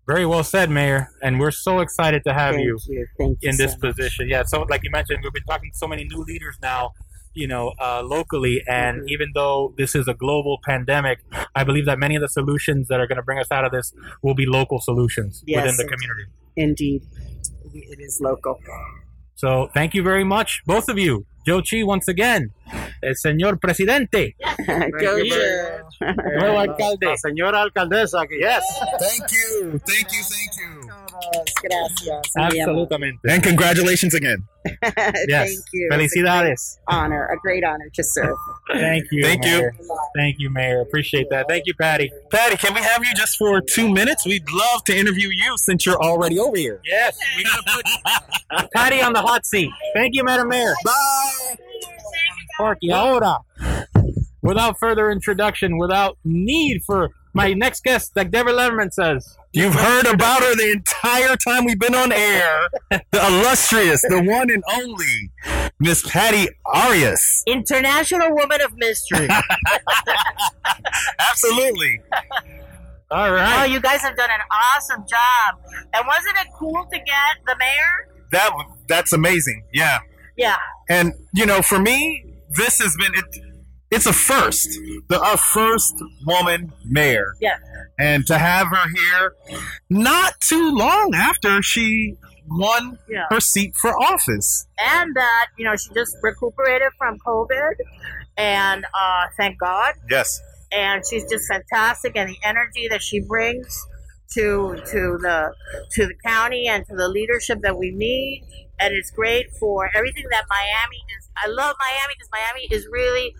Very 0.06 0.24
well 0.26 0.44
said, 0.44 0.70
Mayor. 0.70 1.08
And 1.22 1.38
we're 1.40 1.50
so 1.50 1.80
excited 1.80 2.22
to 2.24 2.32
have 2.32 2.54
Thank 2.54 2.64
you 2.66 2.78
you. 2.88 3.06
Thank 3.18 3.38
you 3.42 3.50
in 3.50 3.56
so 3.56 3.62
this 3.64 3.72
much. 3.72 3.80
position. 3.96 4.28
Yeah. 4.28 4.44
So, 4.46 4.62
like 4.68 4.82
you 4.84 4.90
mentioned, 4.90 5.20
we've 5.22 5.32
been 5.32 5.42
talking 5.44 5.70
to 5.72 5.76
so 5.78 5.88
many 5.88 6.04
new 6.04 6.22
leaders 6.22 6.56
now, 6.62 6.92
you 7.34 7.48
know, 7.48 7.72
uh, 7.80 8.02
locally. 8.04 8.62
And 8.68 9.02
Mhm. 9.02 9.08
even 9.08 9.28
though 9.34 9.74
this 9.76 9.94
is 9.94 10.06
a 10.06 10.14
global 10.14 10.58
pandemic, 10.64 11.18
I 11.54 11.64
believe 11.64 11.86
that 11.86 11.98
many 11.98 12.14
of 12.14 12.22
the 12.22 12.28
solutions 12.28 12.88
that 12.88 13.00
are 13.00 13.06
going 13.08 13.16
to 13.16 13.22
bring 13.24 13.38
us 13.40 13.50
out 13.50 13.64
of 13.64 13.72
this 13.72 13.92
will 14.22 14.34
be 14.34 14.46
local 14.46 14.80
solutions 14.80 15.42
Yes, 15.46 15.62
within 15.62 15.76
the 15.76 15.82
indeed. 15.82 15.92
community. 15.94 16.24
Indeed. 16.56 17.02
It 17.90 18.00
is 18.00 18.18
local. 18.20 18.58
So, 19.34 19.68
thank 19.74 19.94
you 19.94 20.02
very 20.02 20.24
much, 20.24 20.62
both 20.66 20.88
of 20.88 20.98
you. 20.98 21.26
Joe 21.46 21.62
Chi, 21.62 21.84
once 21.84 22.08
again, 22.08 22.50
el 23.02 23.14
señor 23.14 23.60
presidente, 23.60 24.34
Go 24.66 25.16
you. 25.18 25.30
Joe. 25.30 26.14
nuevo 26.40 26.58
alcalde. 26.58 27.06
La 27.06 27.16
señora 27.16 27.62
alcaldesa. 27.62 28.24
Yes, 28.30 28.64
Thank 28.98 29.30
you, 29.30 29.78
thank 29.86 30.10
you, 30.10 30.22
thank 30.24 30.55
you, 30.55 30.55
Gracias. 31.62 32.32
Absolutamente. 32.36 33.18
and 33.28 33.42
congratulations 33.42 34.14
again. 34.14 34.44
Yes. 35.28 35.48
Thank 35.54 35.64
you. 35.72 35.88
Felicidades. 35.92 36.78
Honor, 36.88 37.26
a 37.26 37.36
great 37.38 37.62
honor 37.64 37.88
to 37.94 38.02
serve. 38.02 38.34
Thank 38.72 39.04
you. 39.12 39.22
Thank 39.22 39.44
you. 39.44 39.58
Mayor. 39.58 39.72
Thank 40.16 40.36
you, 40.40 40.50
Mayor. 40.50 40.80
Appreciate 40.80 41.28
that. 41.30 41.46
Thank 41.48 41.66
you, 41.66 41.74
Patty. 41.74 42.10
Patty, 42.32 42.56
can 42.56 42.74
we 42.74 42.80
have 42.80 43.04
you 43.04 43.14
just 43.14 43.36
for 43.36 43.60
two 43.60 43.88
minutes? 43.88 44.26
We'd 44.26 44.50
love 44.50 44.82
to 44.84 44.96
interview 44.96 45.28
you 45.28 45.54
since 45.56 45.86
you're 45.86 46.02
already 46.02 46.38
over 46.40 46.56
here. 46.56 46.80
Yes, 46.84 47.16
we 47.36 47.44
gotta 47.44 47.62
put 47.64 48.70
Patty 48.74 49.00
on 49.00 49.12
the 49.12 49.22
hot 49.22 49.46
seat. 49.46 49.70
Thank 49.94 50.14
you, 50.16 50.24
Madam 50.24 50.48
Mayor. 50.48 50.74
Bye. 50.84 51.56
Porky, 52.56 52.90
ahora. 52.90 53.38
Without 54.42 54.78
further 54.78 55.10
introduction, 55.10 55.78
without 55.78 56.18
need 56.24 56.82
for 56.84 57.10
my 57.34 57.52
next 57.52 57.84
guest, 57.84 58.12
like 58.16 58.30
Deborah 58.30 58.52
Letterman 58.52 58.92
says. 58.92 59.36
You've 59.56 59.74
heard 59.74 60.04
about 60.04 60.42
her 60.42 60.54
the 60.54 60.70
entire 60.70 61.34
time 61.34 61.64
we've 61.64 61.78
been 61.78 61.94
on 61.94 62.12
air. 62.12 62.68
The 62.90 63.26
illustrious, 63.26 64.02
the 64.02 64.22
one 64.22 64.50
and 64.50 64.62
only 64.70 65.30
Miss 65.80 66.06
Patty 66.06 66.48
Arias. 66.66 67.42
International 67.46 68.34
Woman 68.34 68.60
of 68.60 68.76
Mystery. 68.76 69.26
Absolutely. 71.30 72.02
All 73.10 73.32
right. 73.32 73.62
oh, 73.62 73.64
you 73.64 73.80
guys 73.80 74.02
have 74.02 74.14
done 74.14 74.28
an 74.30 74.40
awesome 74.50 75.06
job. 75.08 75.58
And 75.94 76.06
wasn't 76.06 76.36
it 76.36 76.48
cool 76.58 76.86
to 76.92 76.98
get 76.98 77.36
the 77.46 77.56
mayor? 77.58 78.12
That 78.32 78.50
that's 78.88 79.14
amazing. 79.14 79.64
Yeah. 79.72 80.00
Yeah. 80.36 80.56
And 80.90 81.14
you 81.32 81.46
know, 81.46 81.62
for 81.62 81.78
me, 81.78 82.26
this 82.50 82.78
has 82.80 82.94
been 82.96 83.14
it. 83.14 83.45
It's 83.90 84.06
a 84.06 84.12
first. 84.12 84.68
The 85.08 85.20
our 85.20 85.36
first 85.36 85.94
woman 86.26 86.72
mayor. 86.84 87.34
Yes. 87.40 87.60
And 87.98 88.26
to 88.26 88.36
have 88.38 88.68
her 88.68 88.88
here 88.88 89.32
not 89.88 90.40
too 90.40 90.70
long 90.74 91.12
after 91.14 91.62
she 91.62 92.16
won 92.48 92.98
Yeah. 93.08 93.24
her 93.30 93.40
seat 93.40 93.74
for 93.76 93.90
office. 93.90 94.66
and 94.78 95.14
that 95.16 95.46
you 95.58 95.64
know 95.64 95.74
she 95.76 95.92
just 95.94 96.16
recuperated 96.22 96.88
from 96.98 97.18
COVID, 97.26 97.74
and 98.36 98.84
uh, 98.84 99.26
thank 99.36 99.58
God. 99.58 99.94
Yes. 100.10 100.40
And 100.72 101.02
she's 101.08 101.24
just 101.30 101.44
fantastic, 101.50 102.12
and 102.16 102.28
the 102.28 102.36
energy 102.44 102.88
that 102.88 103.02
she 103.02 103.20
brings 103.20 103.68
to 104.34 104.76
to 104.92 105.18
the 105.22 105.54
to 105.92 106.06
the 106.06 106.14
county 106.24 106.66
and 106.68 106.84
to 106.86 106.94
the 106.96 107.08
leadership 107.08 107.60
that 107.62 107.78
we 107.78 107.90
need, 107.92 108.44
and 108.80 108.92
it's 108.94 109.10
great 109.10 109.46
for 109.60 109.88
everything 109.94 110.24
that 110.30 110.44
Miami 110.48 110.96
is. 111.18 111.28
I 111.36 111.46
love 111.48 111.76
Miami 111.80 112.14
because 112.16 112.28
Miami 112.32 112.66
is 112.70 112.86
really 112.90 113.34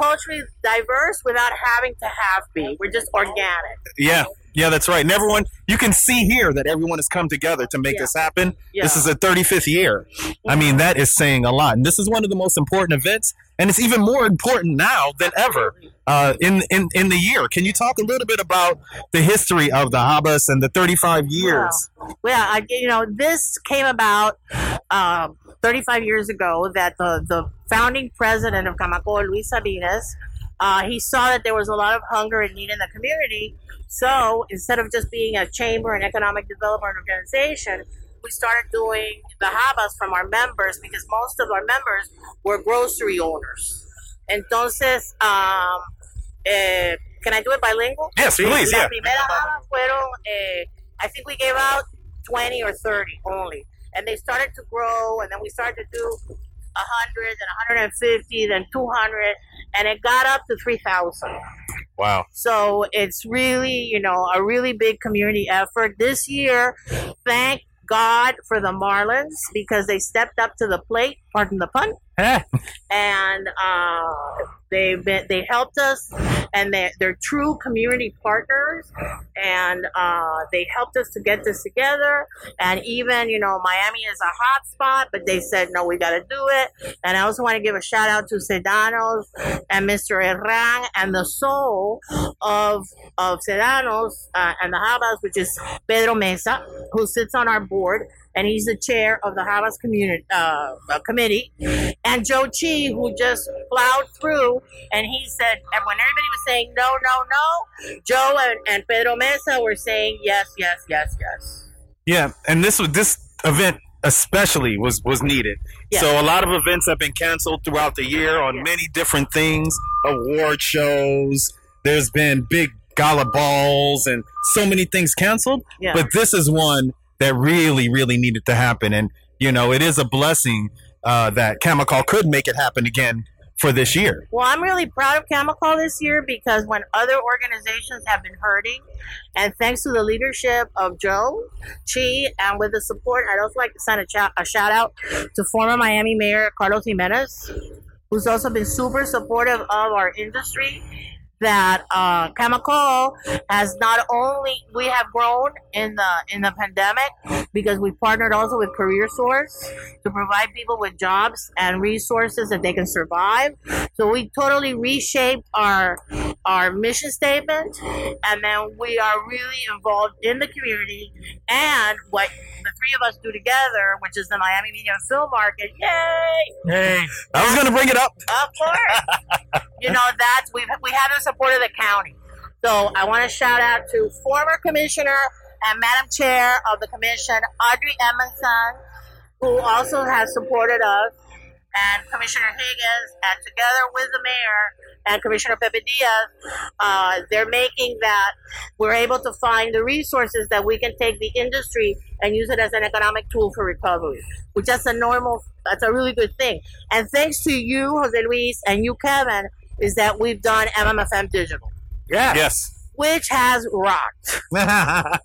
culturally 0.00 0.42
diverse 0.62 1.20
without 1.24 1.52
having 1.64 1.94
to 2.02 2.06
have 2.06 2.44
be. 2.54 2.76
We're 2.80 2.90
just 2.90 3.08
organic. 3.14 3.78
Yeah. 3.98 4.24
Yeah, 4.52 4.68
that's 4.68 4.88
right. 4.88 5.02
And 5.02 5.12
everyone, 5.12 5.44
you 5.68 5.78
can 5.78 5.92
see 5.92 6.24
here 6.24 6.52
that 6.52 6.66
everyone 6.66 6.98
has 6.98 7.06
come 7.06 7.28
together 7.28 7.66
to 7.70 7.78
make 7.78 7.94
Yeah. 7.94 8.00
this 8.02 8.14
happen. 8.16 8.56
Yeah. 8.74 8.82
This 8.82 8.96
is 8.96 9.04
the 9.04 9.14
35th 9.14 9.68
year. 9.68 10.08
I 10.48 10.56
mean, 10.56 10.78
that 10.78 10.96
is 10.96 11.14
saying 11.14 11.44
a 11.44 11.52
lot. 11.52 11.76
And 11.76 11.86
this 11.86 12.00
is 12.00 12.10
one 12.10 12.24
of 12.24 12.30
the 12.30 12.36
most 12.36 12.58
important 12.58 12.98
events. 13.00 13.32
And 13.60 13.70
it's 13.70 13.78
even 13.78 14.00
more 14.00 14.26
important 14.26 14.76
now 14.76 15.12
than 15.20 15.30
ever 15.36 15.76
uh, 16.06 16.34
in, 16.40 16.62
in, 16.68 16.88
in 16.94 17.10
the 17.10 17.16
year. 17.16 17.46
Can 17.46 17.64
you 17.64 17.72
talk 17.72 17.98
a 18.00 18.04
little 18.04 18.26
bit 18.26 18.40
about 18.40 18.80
the 19.12 19.20
history 19.22 19.70
of 19.70 19.92
the 19.92 19.98
Habas 19.98 20.48
and 20.48 20.60
the 20.60 20.68
35 20.68 21.26
years? 21.28 21.88
Well, 22.22 22.42
I, 22.42 22.66
you 22.68 22.88
know, 22.88 23.06
this 23.08 23.56
came 23.58 23.86
about 23.86 24.40
um, 24.90 25.36
35 25.62 26.04
years 26.04 26.28
ago 26.28 26.70
that 26.74 26.96
the, 26.98 27.24
the 27.28 27.50
founding 27.68 28.10
president 28.16 28.66
of 28.66 28.76
Camacol, 28.76 29.26
Luis 29.28 29.50
Sabines, 29.50 30.16
uh, 30.58 30.84
he 30.84 30.98
saw 30.98 31.26
that 31.26 31.44
there 31.44 31.54
was 31.54 31.68
a 31.68 31.74
lot 31.74 31.96
of 31.96 32.02
hunger 32.10 32.40
and 32.40 32.54
need 32.54 32.70
in 32.70 32.78
the 32.78 32.88
community. 32.92 33.56
So 33.88 34.46
instead 34.50 34.78
of 34.78 34.90
just 34.92 35.10
being 35.10 35.36
a 35.36 35.46
chamber 35.46 35.94
and 35.94 36.04
economic 36.04 36.48
development 36.48 36.96
organization, 36.96 37.84
we 38.22 38.30
started 38.30 38.70
doing 38.72 39.22
the 39.40 39.46
habas 39.46 39.96
from 39.96 40.12
our 40.12 40.28
members 40.28 40.78
because 40.82 41.06
most 41.10 41.40
of 41.40 41.48
our 41.50 41.64
members 41.64 42.10
were 42.44 42.62
grocery 42.62 43.18
owners. 43.18 43.86
Entonces, 44.30 45.14
um, 45.22 45.80
eh, 46.44 46.96
can 47.22 47.34
I 47.34 47.42
do 47.42 47.50
it 47.52 47.60
bilingual? 47.60 48.10
Yes, 48.16 48.36
please, 48.36 48.72
La 48.72 48.80
yeah. 48.80 48.88
primera 48.88 49.26
jaba 49.28 49.60
fueron, 49.68 50.10
eh, 50.26 50.64
I 51.00 51.08
think 51.08 51.26
we 51.26 51.36
gave 51.36 51.54
out 51.56 51.84
20 52.28 52.62
or 52.62 52.72
30 52.72 53.20
only. 53.26 53.64
And 53.94 54.06
they 54.06 54.16
started 54.16 54.50
to 54.56 54.62
grow, 54.70 55.20
and 55.20 55.30
then 55.30 55.40
we 55.42 55.48
started 55.48 55.76
to 55.76 55.84
do 55.92 56.18
100, 56.74 57.24
then 57.24 57.48
150, 57.68 58.46
then 58.46 58.64
200, 58.72 59.34
and 59.76 59.88
it 59.88 60.00
got 60.02 60.26
up 60.26 60.42
to 60.48 60.56
3,000. 60.62 61.30
Wow. 61.98 62.24
So 62.32 62.86
it's 62.92 63.24
really, 63.26 63.82
you 63.90 64.00
know, 64.00 64.30
a 64.34 64.42
really 64.42 64.72
big 64.72 65.00
community 65.00 65.48
effort. 65.48 65.96
This 65.98 66.28
year, 66.28 66.74
thank 67.26 67.62
God 67.86 68.36
for 68.46 68.60
the 68.60 68.72
Marlins 68.72 69.34
because 69.52 69.86
they 69.86 69.98
stepped 69.98 70.38
up 70.38 70.54
to 70.58 70.66
the 70.66 70.78
plate, 70.78 71.18
pardon 71.32 71.58
the 71.58 71.66
pun, 71.68 71.92
and 72.90 73.48
uh, 73.62 74.12
they've 74.70 75.02
been 75.04 75.26
they 75.28 75.46
helped 75.48 75.78
us, 75.78 76.12
and 76.52 76.72
they 76.72 76.92
they're 76.98 77.18
true 77.22 77.56
community 77.62 78.14
partners, 78.22 78.90
and 79.36 79.86
uh, 79.94 80.36
they 80.52 80.66
helped 80.74 80.96
us 80.96 81.10
to 81.10 81.20
get 81.20 81.44
this 81.44 81.62
together. 81.62 82.26
And 82.58 82.80
even 82.84 83.30
you 83.30 83.38
know 83.38 83.60
Miami 83.64 84.00
is 84.00 84.18
a 84.20 84.32
hot 84.42 84.66
spot, 84.66 85.08
but 85.12 85.26
they 85.26 85.40
said 85.40 85.68
no, 85.70 85.86
we 85.86 85.96
got 85.96 86.10
to 86.10 86.20
do 86.20 86.48
it. 86.50 86.96
And 87.04 87.16
I 87.16 87.20
also 87.20 87.42
want 87.42 87.56
to 87.56 87.62
give 87.62 87.74
a 87.74 87.82
shout 87.82 88.08
out 88.08 88.28
to 88.28 88.36
Sedanos 88.36 89.24
and 89.70 89.88
Mr. 89.88 90.22
Herran 90.22 90.88
and 90.96 91.14
the 91.14 91.24
soul 91.24 92.00
of 92.42 92.86
of 93.16 93.40
Sedanos 93.48 94.12
uh, 94.34 94.54
and 94.62 94.72
the 94.72 94.78
Habas, 94.78 95.22
which 95.22 95.36
is 95.36 95.58
Pedro 95.88 96.14
Mesa, 96.14 96.64
who 96.92 97.06
sits 97.06 97.34
on 97.34 97.48
our 97.48 97.60
board. 97.60 98.08
And 98.34 98.46
he's 98.46 98.64
the 98.64 98.76
chair 98.76 99.18
of 99.24 99.34
the 99.34 99.42
Habas 99.42 99.78
community 99.80 100.24
uh, 100.32 100.74
uh, 100.88 100.98
committee, 101.00 101.52
and 102.04 102.24
Joe 102.24 102.44
Chi, 102.44 102.86
who 102.86 103.14
just 103.16 103.50
plowed 103.70 104.08
through, 104.20 104.62
and 104.92 105.04
he 105.06 105.26
said, 105.26 105.58
and 105.74 105.84
when 105.84 105.96
everybody 105.96 106.28
was 106.30 106.40
saying 106.46 106.72
no, 106.76 106.92
no, 107.02 107.90
no, 107.90 108.00
Joe 108.06 108.36
and, 108.38 108.58
and 108.68 108.88
Pedro 108.88 109.16
Mesa 109.16 109.60
were 109.60 109.74
saying 109.74 110.18
yes, 110.22 110.46
yes, 110.56 110.84
yes, 110.88 111.16
yes. 111.20 111.68
Yeah, 112.06 112.32
and 112.46 112.62
this 112.62 112.78
was 112.78 112.90
this 112.90 113.18
event 113.44 113.78
especially 114.02 114.78
was 114.78 115.02
was 115.04 115.22
needed. 115.22 115.58
Yeah. 115.90 116.00
So 116.00 116.20
a 116.20 116.22
lot 116.22 116.44
of 116.44 116.50
events 116.50 116.86
have 116.88 116.98
been 116.98 117.12
canceled 117.12 117.64
throughout 117.64 117.94
the 117.96 118.04
year 118.04 118.40
on 118.40 118.62
many 118.62 118.88
different 118.92 119.32
things, 119.32 119.76
award 120.06 120.60
shows. 120.62 121.52
There's 121.84 122.10
been 122.10 122.46
big 122.48 122.70
gala 122.96 123.24
balls 123.24 124.06
and 124.06 124.24
so 124.52 124.66
many 124.66 124.84
things 124.84 125.14
canceled. 125.14 125.62
Yeah. 125.80 125.92
But 125.94 126.08
this 126.12 126.34
is 126.34 126.50
one 126.50 126.92
that 127.20 127.34
really, 127.34 127.88
really 127.88 128.16
needed 128.16 128.44
to 128.46 128.54
happen, 128.54 128.92
and 128.92 129.10
you 129.38 129.52
know 129.52 129.72
it 129.72 129.82
is 129.82 129.98
a 129.98 130.04
blessing 130.04 130.70
uh, 131.04 131.30
that 131.30 131.60
Camacol 131.62 132.04
could 132.06 132.26
make 132.26 132.48
it 132.48 132.56
happen 132.56 132.86
again 132.86 133.24
for 133.60 133.72
this 133.72 133.94
year. 133.94 134.26
Well, 134.32 134.46
I'm 134.46 134.62
really 134.62 134.86
proud 134.86 135.18
of 135.18 135.28
Camacol 135.28 135.76
this 135.76 136.00
year 136.00 136.24
because 136.26 136.66
when 136.66 136.82
other 136.94 137.20
organizations 137.22 138.02
have 138.06 138.22
been 138.22 138.34
hurting, 138.40 138.80
and 139.36 139.54
thanks 139.56 139.82
to 139.82 139.90
the 139.90 140.02
leadership 140.02 140.70
of 140.76 140.98
Joe 140.98 141.44
Chi 141.92 142.26
and 142.38 142.58
with 142.58 142.72
the 142.72 142.80
support, 142.80 143.26
I'd 143.30 143.38
also 143.40 143.58
like 143.58 143.74
to 143.74 143.80
send 143.80 144.00
a, 144.00 144.06
cha- 144.06 144.32
a 144.36 144.44
shout 144.44 144.72
out 144.72 144.94
to 145.12 145.44
former 145.52 145.76
Miami 145.76 146.14
Mayor 146.14 146.50
Carlos 146.56 146.84
Gimenez, 146.86 147.50
who's 148.10 148.26
also 148.26 148.48
been 148.48 148.64
super 148.64 149.04
supportive 149.04 149.60
of 149.60 149.68
our 149.70 150.12
industry. 150.16 150.82
That 151.40 151.84
uh, 151.90 152.32
Camacol 152.32 153.14
has 153.48 153.74
not 153.80 154.06
only 154.10 154.62
we 154.74 154.86
have 154.86 155.06
grown 155.10 155.52
in 155.72 155.94
the 155.94 156.12
in 156.34 156.42
the 156.42 156.52
pandemic 156.52 157.48
because 157.52 157.78
we 157.78 157.92
partnered 157.92 158.32
also 158.32 158.58
with 158.58 158.70
Career 158.76 159.08
Source 159.08 159.72
to 160.04 160.10
provide 160.10 160.52
people 160.54 160.78
with 160.78 160.98
jobs 160.98 161.50
and 161.56 161.80
resources 161.80 162.50
that 162.50 162.62
they 162.62 162.72
can 162.72 162.86
survive. 162.86 163.52
So 163.94 164.10
we 164.10 164.30
totally 164.38 164.74
reshaped 164.74 165.48
our 165.54 165.98
our 166.44 166.72
mission 166.72 167.10
statement, 167.10 167.76
and 167.82 168.42
then 168.42 168.76
we 168.78 168.98
are 168.98 169.26
really 169.28 169.62
involved 169.74 170.14
in 170.22 170.38
the 170.38 170.46
community 170.48 171.12
and 171.48 171.98
what 172.10 172.28
the 172.62 172.70
three 172.76 172.94
of 173.00 173.08
us 173.08 173.18
do 173.22 173.32
together, 173.32 173.96
which 174.00 174.16
is 174.16 174.28
the 174.28 174.38
Miami 174.38 174.72
Media 174.72 174.92
and 174.92 175.02
Film 175.08 175.30
Market. 175.30 175.70
Yay! 175.78 176.44
Hey, 176.66 177.06
I 177.34 177.46
was 177.46 177.54
gonna 177.56 177.74
bring 177.74 177.88
it 177.88 177.96
up. 177.96 178.14
Of 178.16 178.50
course. 178.58 179.64
you 179.80 179.90
know 179.90 180.06
that's 180.18 180.52
we 180.52 180.64
we 180.82 180.90
have 180.90 181.10
the 181.14 181.20
support 181.30 181.54
of 181.54 181.60
the 181.60 181.70
county. 181.78 182.16
So 182.64 182.90
I 182.94 183.06
want 183.06 183.22
to 183.22 183.28
shout 183.28 183.60
out 183.60 183.82
to 183.92 184.10
former 184.22 184.58
commissioner 184.64 185.16
and 185.66 185.80
Madam 185.80 186.10
Chair 186.10 186.60
of 186.72 186.80
the 186.80 186.88
Commission, 186.88 187.36
Audrey 187.72 187.94
Edmonson, 188.00 188.82
who 189.40 189.58
also 189.58 190.04
has 190.04 190.32
supported 190.32 190.80
us, 190.82 191.12
and 191.76 192.02
Commissioner 192.10 192.46
Higgins, 192.46 193.10
and 193.22 193.46
together 193.46 193.84
with 193.94 194.08
the 194.12 194.20
mayor 194.24 194.90
and 195.06 195.22
Commissioner 195.22 195.56
Pepe 195.56 195.80
Diaz, 195.80 196.62
uh, 196.80 197.20
they're 197.30 197.48
making 197.48 197.98
that 198.00 198.32
we're 198.78 198.92
able 198.92 199.20
to 199.20 199.32
find 199.34 199.72
the 199.72 199.84
resources 199.84 200.48
that 200.50 200.64
we 200.64 200.78
can 200.78 200.96
take 200.98 201.18
the 201.20 201.30
industry 201.36 201.96
and 202.22 202.34
use 202.34 202.50
it 202.50 202.58
as 202.58 202.72
an 202.72 202.82
economic 202.82 203.30
tool 203.30 203.52
for 203.54 203.64
recovery, 203.64 204.20
which 204.54 204.68
is 204.68 204.84
a 204.84 204.92
normal, 204.92 205.44
that's 205.64 205.82
a 205.82 205.92
really 205.92 206.12
good 206.12 206.36
thing. 206.38 206.60
And 206.90 207.08
thanks 207.08 207.42
to 207.44 207.52
you, 207.52 207.96
Jose 208.02 208.20
Luis, 208.28 208.60
and 208.66 208.84
you, 208.84 208.96
Kevin, 208.96 209.48
is 209.80 209.94
that 209.96 210.18
we've 210.20 210.40
done 210.42 210.68
MMFM 210.76 211.30
Digital, 211.30 211.70
Yeah. 212.08 212.34
Yes, 212.34 212.54
which 212.94 213.28
has 213.30 213.66
rocked. 213.72 214.42
that's 214.52 215.20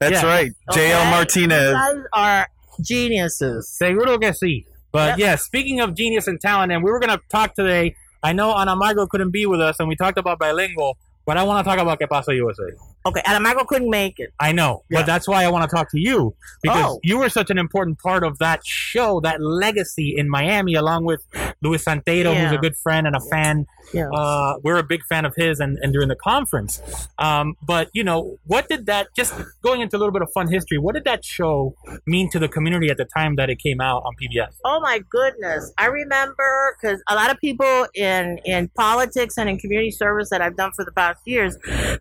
Yeah. 0.00 0.26
right. 0.26 0.52
JL 0.72 1.10
Martinez. 1.10 1.70
You 1.70 1.74
guys 1.74 2.04
are 2.12 2.48
geniuses. 2.80 3.68
Seguro 3.68 4.18
que 4.18 4.30
sí. 4.32 4.64
But 4.92 5.18
yeah, 5.18 5.36
speaking 5.36 5.80
of 5.80 5.94
genius 5.94 6.26
and 6.28 6.40
talent, 6.40 6.70
and 6.72 6.82
we 6.84 6.90
were 6.90 7.00
going 7.00 7.16
to 7.16 7.20
talk 7.30 7.54
today. 7.54 7.96
I 8.22 8.32
know 8.32 8.52
Ana 8.52 8.76
Margo 8.76 9.06
couldn't 9.06 9.32
be 9.32 9.44
with 9.44 9.60
us, 9.60 9.78
and 9.80 9.88
we 9.88 9.96
talked 9.96 10.18
about 10.18 10.38
bilingual, 10.38 10.96
but 11.26 11.36
I 11.36 11.42
want 11.42 11.64
to 11.64 11.68
talk 11.68 11.78
about 11.80 11.98
Que 11.98 12.06
Pasa 12.06 12.32
USA. 12.34 12.62
Okay, 13.06 13.20
Alamago 13.26 13.66
couldn't 13.66 13.90
make 13.90 14.18
it. 14.18 14.30
I 14.40 14.52
know, 14.52 14.82
Yeah. 14.88 15.00
but 15.00 15.06
that's 15.06 15.28
why 15.28 15.44
I 15.44 15.50
want 15.50 15.68
to 15.68 15.76
talk 15.76 15.90
to 15.90 16.00
you 16.00 16.34
because 16.62 16.84
Oh. 16.86 17.00
you 17.02 17.18
were 17.18 17.28
such 17.28 17.50
an 17.50 17.58
important 17.58 17.98
part 17.98 18.24
of 18.24 18.38
that 18.38 18.64
show, 18.64 19.20
that 19.20 19.42
legacy 19.42 20.14
in 20.16 20.28
Miami, 20.30 20.74
along 20.74 21.04
with 21.04 21.20
Luis 21.62 21.84
Santeiro, 21.84 22.34
who's 22.34 22.52
a 22.52 22.56
good 22.58 22.76
friend 22.76 23.06
and 23.06 23.14
a 23.14 23.20
fan. 23.20 23.66
Yeah. 23.92 24.08
Uh, 24.10 24.54
we're 24.62 24.78
a 24.78 24.82
big 24.82 25.02
fan 25.04 25.26
of 25.26 25.34
his, 25.36 25.60
and, 25.60 25.76
and 25.82 25.92
during 25.92 26.08
the 26.08 26.16
conference. 26.16 26.80
Um, 27.18 27.54
but 27.62 27.90
you 27.92 28.02
know, 28.02 28.38
what 28.46 28.68
did 28.70 28.86
that? 28.86 29.08
Just 29.14 29.34
going 29.62 29.82
into 29.82 29.96
a 29.96 29.98
little 29.98 30.12
bit 30.12 30.22
of 30.22 30.30
fun 30.32 30.48
history, 30.50 30.78
what 30.78 30.94
did 30.94 31.04
that 31.04 31.24
show 31.24 31.74
mean 32.06 32.30
to 32.30 32.38
the 32.38 32.48
community 32.48 32.88
at 32.88 32.96
the 32.96 33.04
time 33.04 33.36
that 33.36 33.50
it 33.50 33.58
came 33.58 33.80
out 33.82 34.02
on 34.06 34.14
PBS? 34.20 34.54
Oh 34.64 34.80
my 34.80 35.00
goodness. 35.10 35.72
I 35.76 35.86
remember 35.86 36.76
because 36.80 37.02
a 37.08 37.14
lot 37.14 37.30
of 37.30 37.38
people 37.38 37.86
in, 37.94 38.38
in 38.46 38.68
politics 38.76 39.36
and 39.36 39.48
in 39.50 39.58
community 39.58 39.90
service 39.90 40.30
that 40.30 40.40
I've 40.40 40.56
done 40.56 40.72
for 40.74 40.84
the 40.86 40.92
past 40.92 41.20
years, 41.26 41.58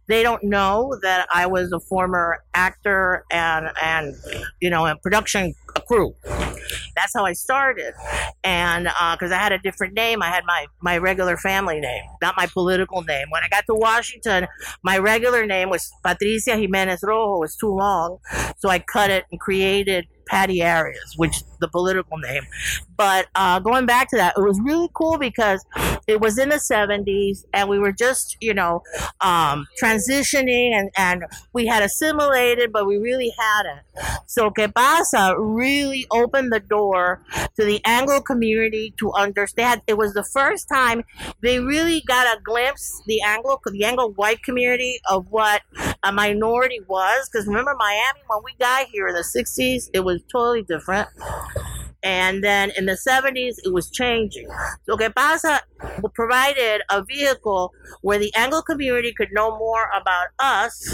they 0.08 0.24
don't 0.24 0.44
know 0.44 0.93
that 1.02 1.28
I 1.34 1.46
was 1.48 1.72
a 1.72 1.80
former 1.80 2.44
actor 2.54 3.24
and, 3.32 3.70
and 3.82 4.16
you 4.62 4.70
know, 4.70 4.86
a 4.86 4.96
production 4.96 5.54
crew. 5.88 6.14
That's 6.96 7.14
how 7.14 7.26
I 7.26 7.34
started, 7.34 7.94
and 8.44 8.88
uh, 8.88 9.16
because 9.16 9.32
I 9.32 9.38
had 9.38 9.52
a 9.52 9.58
different 9.58 9.96
name, 9.96 10.22
I 10.22 10.28
had 10.28 10.44
my 10.46 10.66
my 10.82 10.98
regular 10.98 11.36
family 11.36 11.80
name, 11.80 12.04
not 12.22 12.36
my 12.38 12.46
political 12.46 13.02
name. 13.02 13.28
When 13.32 13.44
I 13.44 13.50
got 13.50 13.66
to 13.66 13.76
Washington, 13.76 14.48
my 14.84 14.98
regular 14.98 15.46
name 15.46 15.70
was 15.70 15.92
Patricia 16.04 16.56
Jimenez 16.56 17.02
Rojo. 17.04 17.38
It 17.38 17.40
was 17.40 17.56
too 17.56 17.74
long, 17.76 18.20
so 18.60 18.70
I 18.70 18.80
cut 18.80 19.10
it 19.10 19.26
and 19.32 19.40
created 19.40 20.08
Patty 20.28 20.64
Arias, 20.64 21.16
which 21.18 21.42
the 21.64 21.70
political 21.70 22.18
name. 22.18 22.44
But 22.96 23.28
uh, 23.36 23.60
going 23.60 23.86
back 23.86 24.10
to 24.10 24.18
that, 24.18 24.36
it 24.38 24.42
was 24.42 24.60
really 24.64 24.90
cool 24.94 25.18
because 25.18 25.66
it 26.08 26.20
was 26.20 26.38
in 26.38 26.50
the 26.50 26.56
70s 26.56 27.46
and 27.54 27.70
we 27.70 27.80
were 27.80 27.92
just, 27.92 28.38
you 28.42 28.54
know, 28.54 28.82
um, 29.22 29.66
transitioning 29.82 30.72
and, 30.74 30.90
and 30.98 31.24
we 31.54 31.66
had 31.66 31.82
assimilated, 31.82 32.72
but 32.72 32.86
we 32.86 32.98
really 32.98 33.34
hadn't. 33.38 33.82
So 34.28 34.52
Que 34.52 34.68
Pasa 34.68 35.36
really 35.38 36.06
opened 36.12 36.52
the 36.52 36.60
door 36.60 37.22
to 37.56 37.66
the 37.66 37.82
Anglo 37.86 38.22
community 38.22 38.94
to 39.00 39.12
understand. 39.14 39.82
It 39.88 39.98
was 39.98 40.14
the 40.14 40.24
first 40.24 40.68
time 40.68 41.04
they 41.42 41.60
really 41.60 42.02
got 42.08 42.38
a 42.38 42.42
glimpse, 42.42 43.02
the 43.08 43.22
Anglo, 43.22 43.60
the 43.66 43.84
Anglo 43.84 44.10
white 44.12 44.44
community 44.44 45.00
of 45.10 45.28
what 45.30 45.62
a 46.04 46.12
minority 46.12 46.80
was. 46.88 47.30
Because 47.30 47.48
remember 47.48 47.76
Miami, 47.78 48.20
when 48.28 48.40
we 48.44 48.52
got 48.60 48.88
here 48.88 49.08
in 49.08 49.16
the 49.16 49.22
60s, 49.24 49.90
it 49.94 50.02
was 50.02 50.22
totally 50.32 50.64
different. 50.64 51.08
And 52.04 52.44
then 52.44 52.72
in 52.78 52.86
the 52.86 52.98
70s, 53.08 53.56
it 53.64 53.74
was 53.74 53.90
changing. 53.90 54.48
So 54.86 54.98
Que 54.98 55.10
Pasa 55.10 55.62
provided 56.14 56.82
a 56.92 57.04
vehicle 57.04 57.72
where 58.02 58.20
the 58.20 58.34
Anglo 58.36 58.62
community 58.62 59.14
could 59.14 59.30
know 59.32 59.58
more 59.58 59.88
about 59.96 60.28
us 60.38 60.86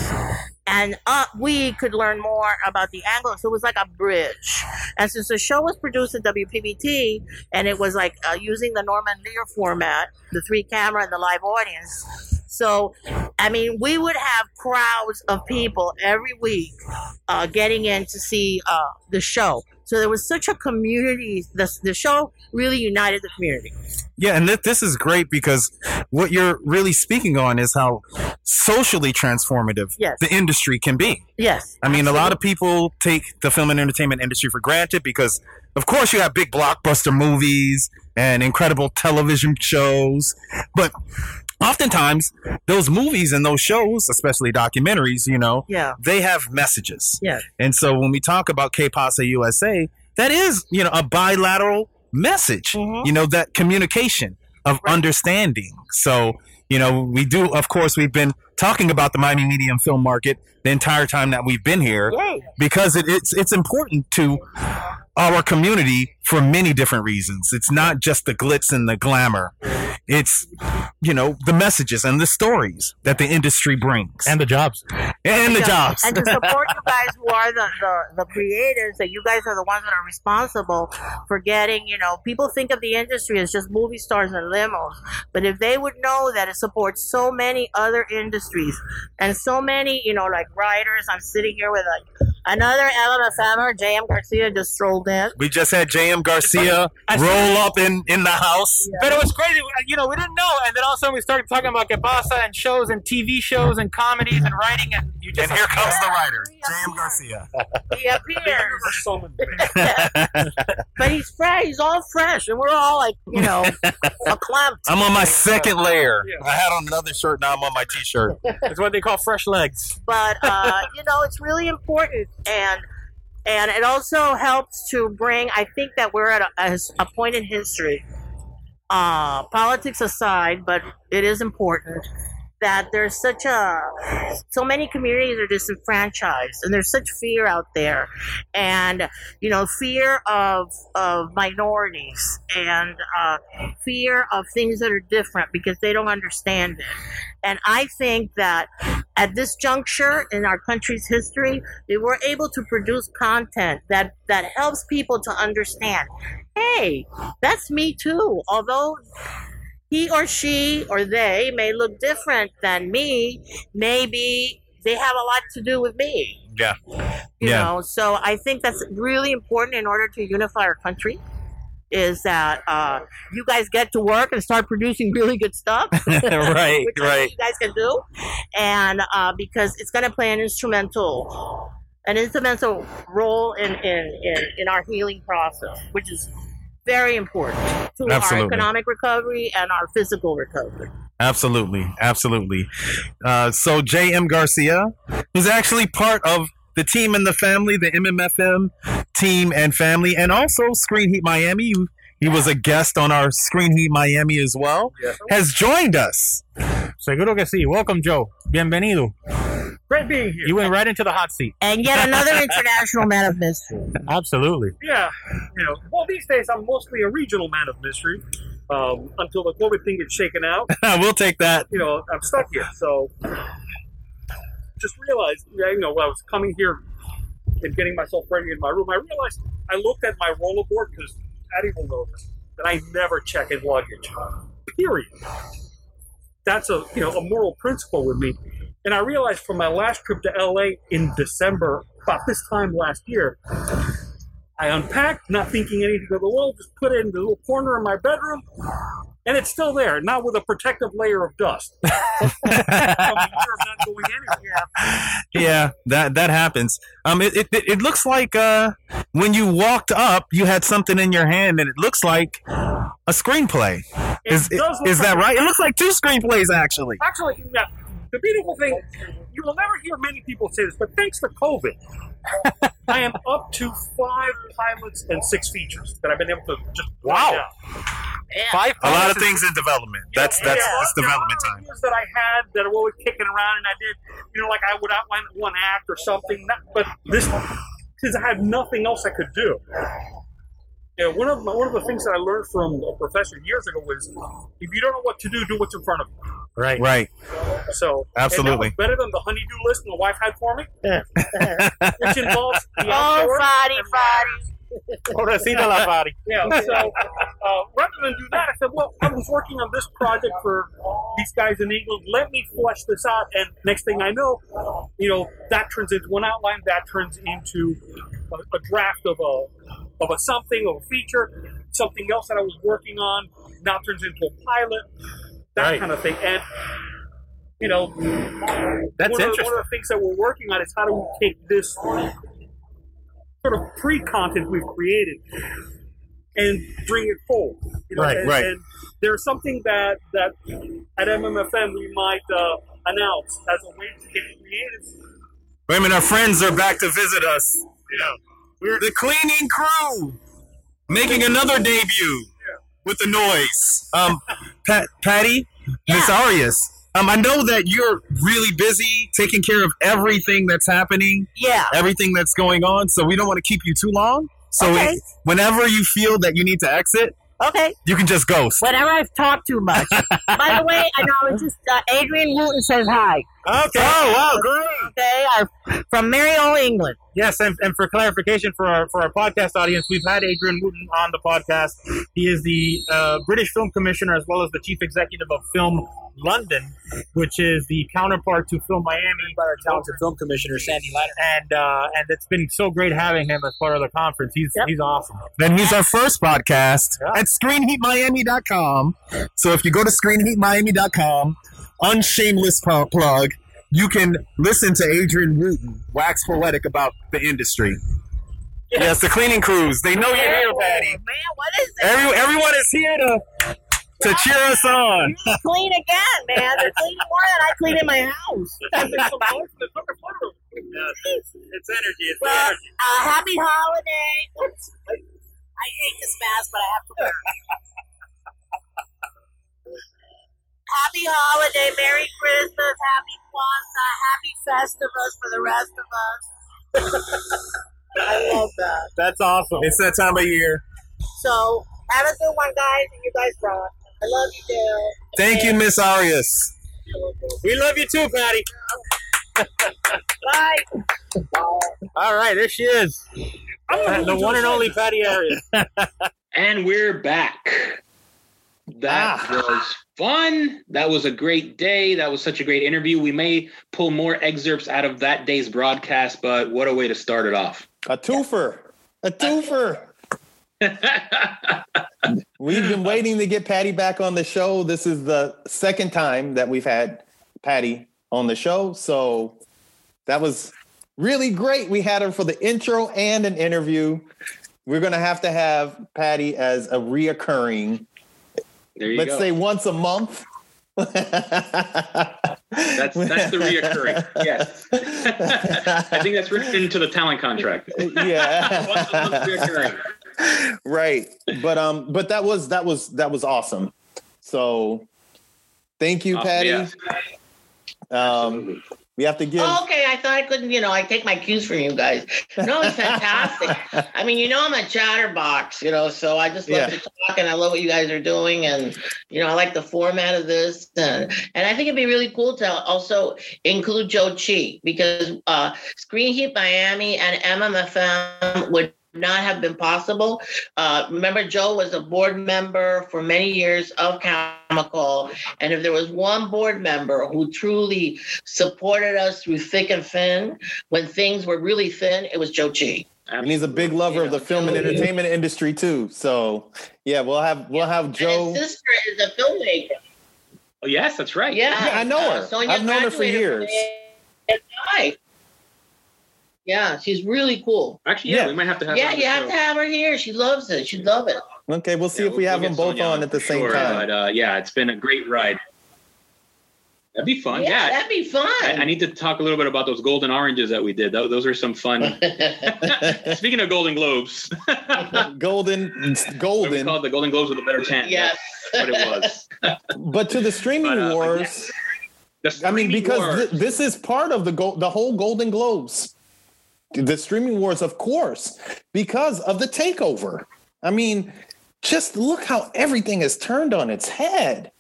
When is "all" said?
100.84-100.94, 111.80-112.02, 112.70-112.98, 451.96-452.16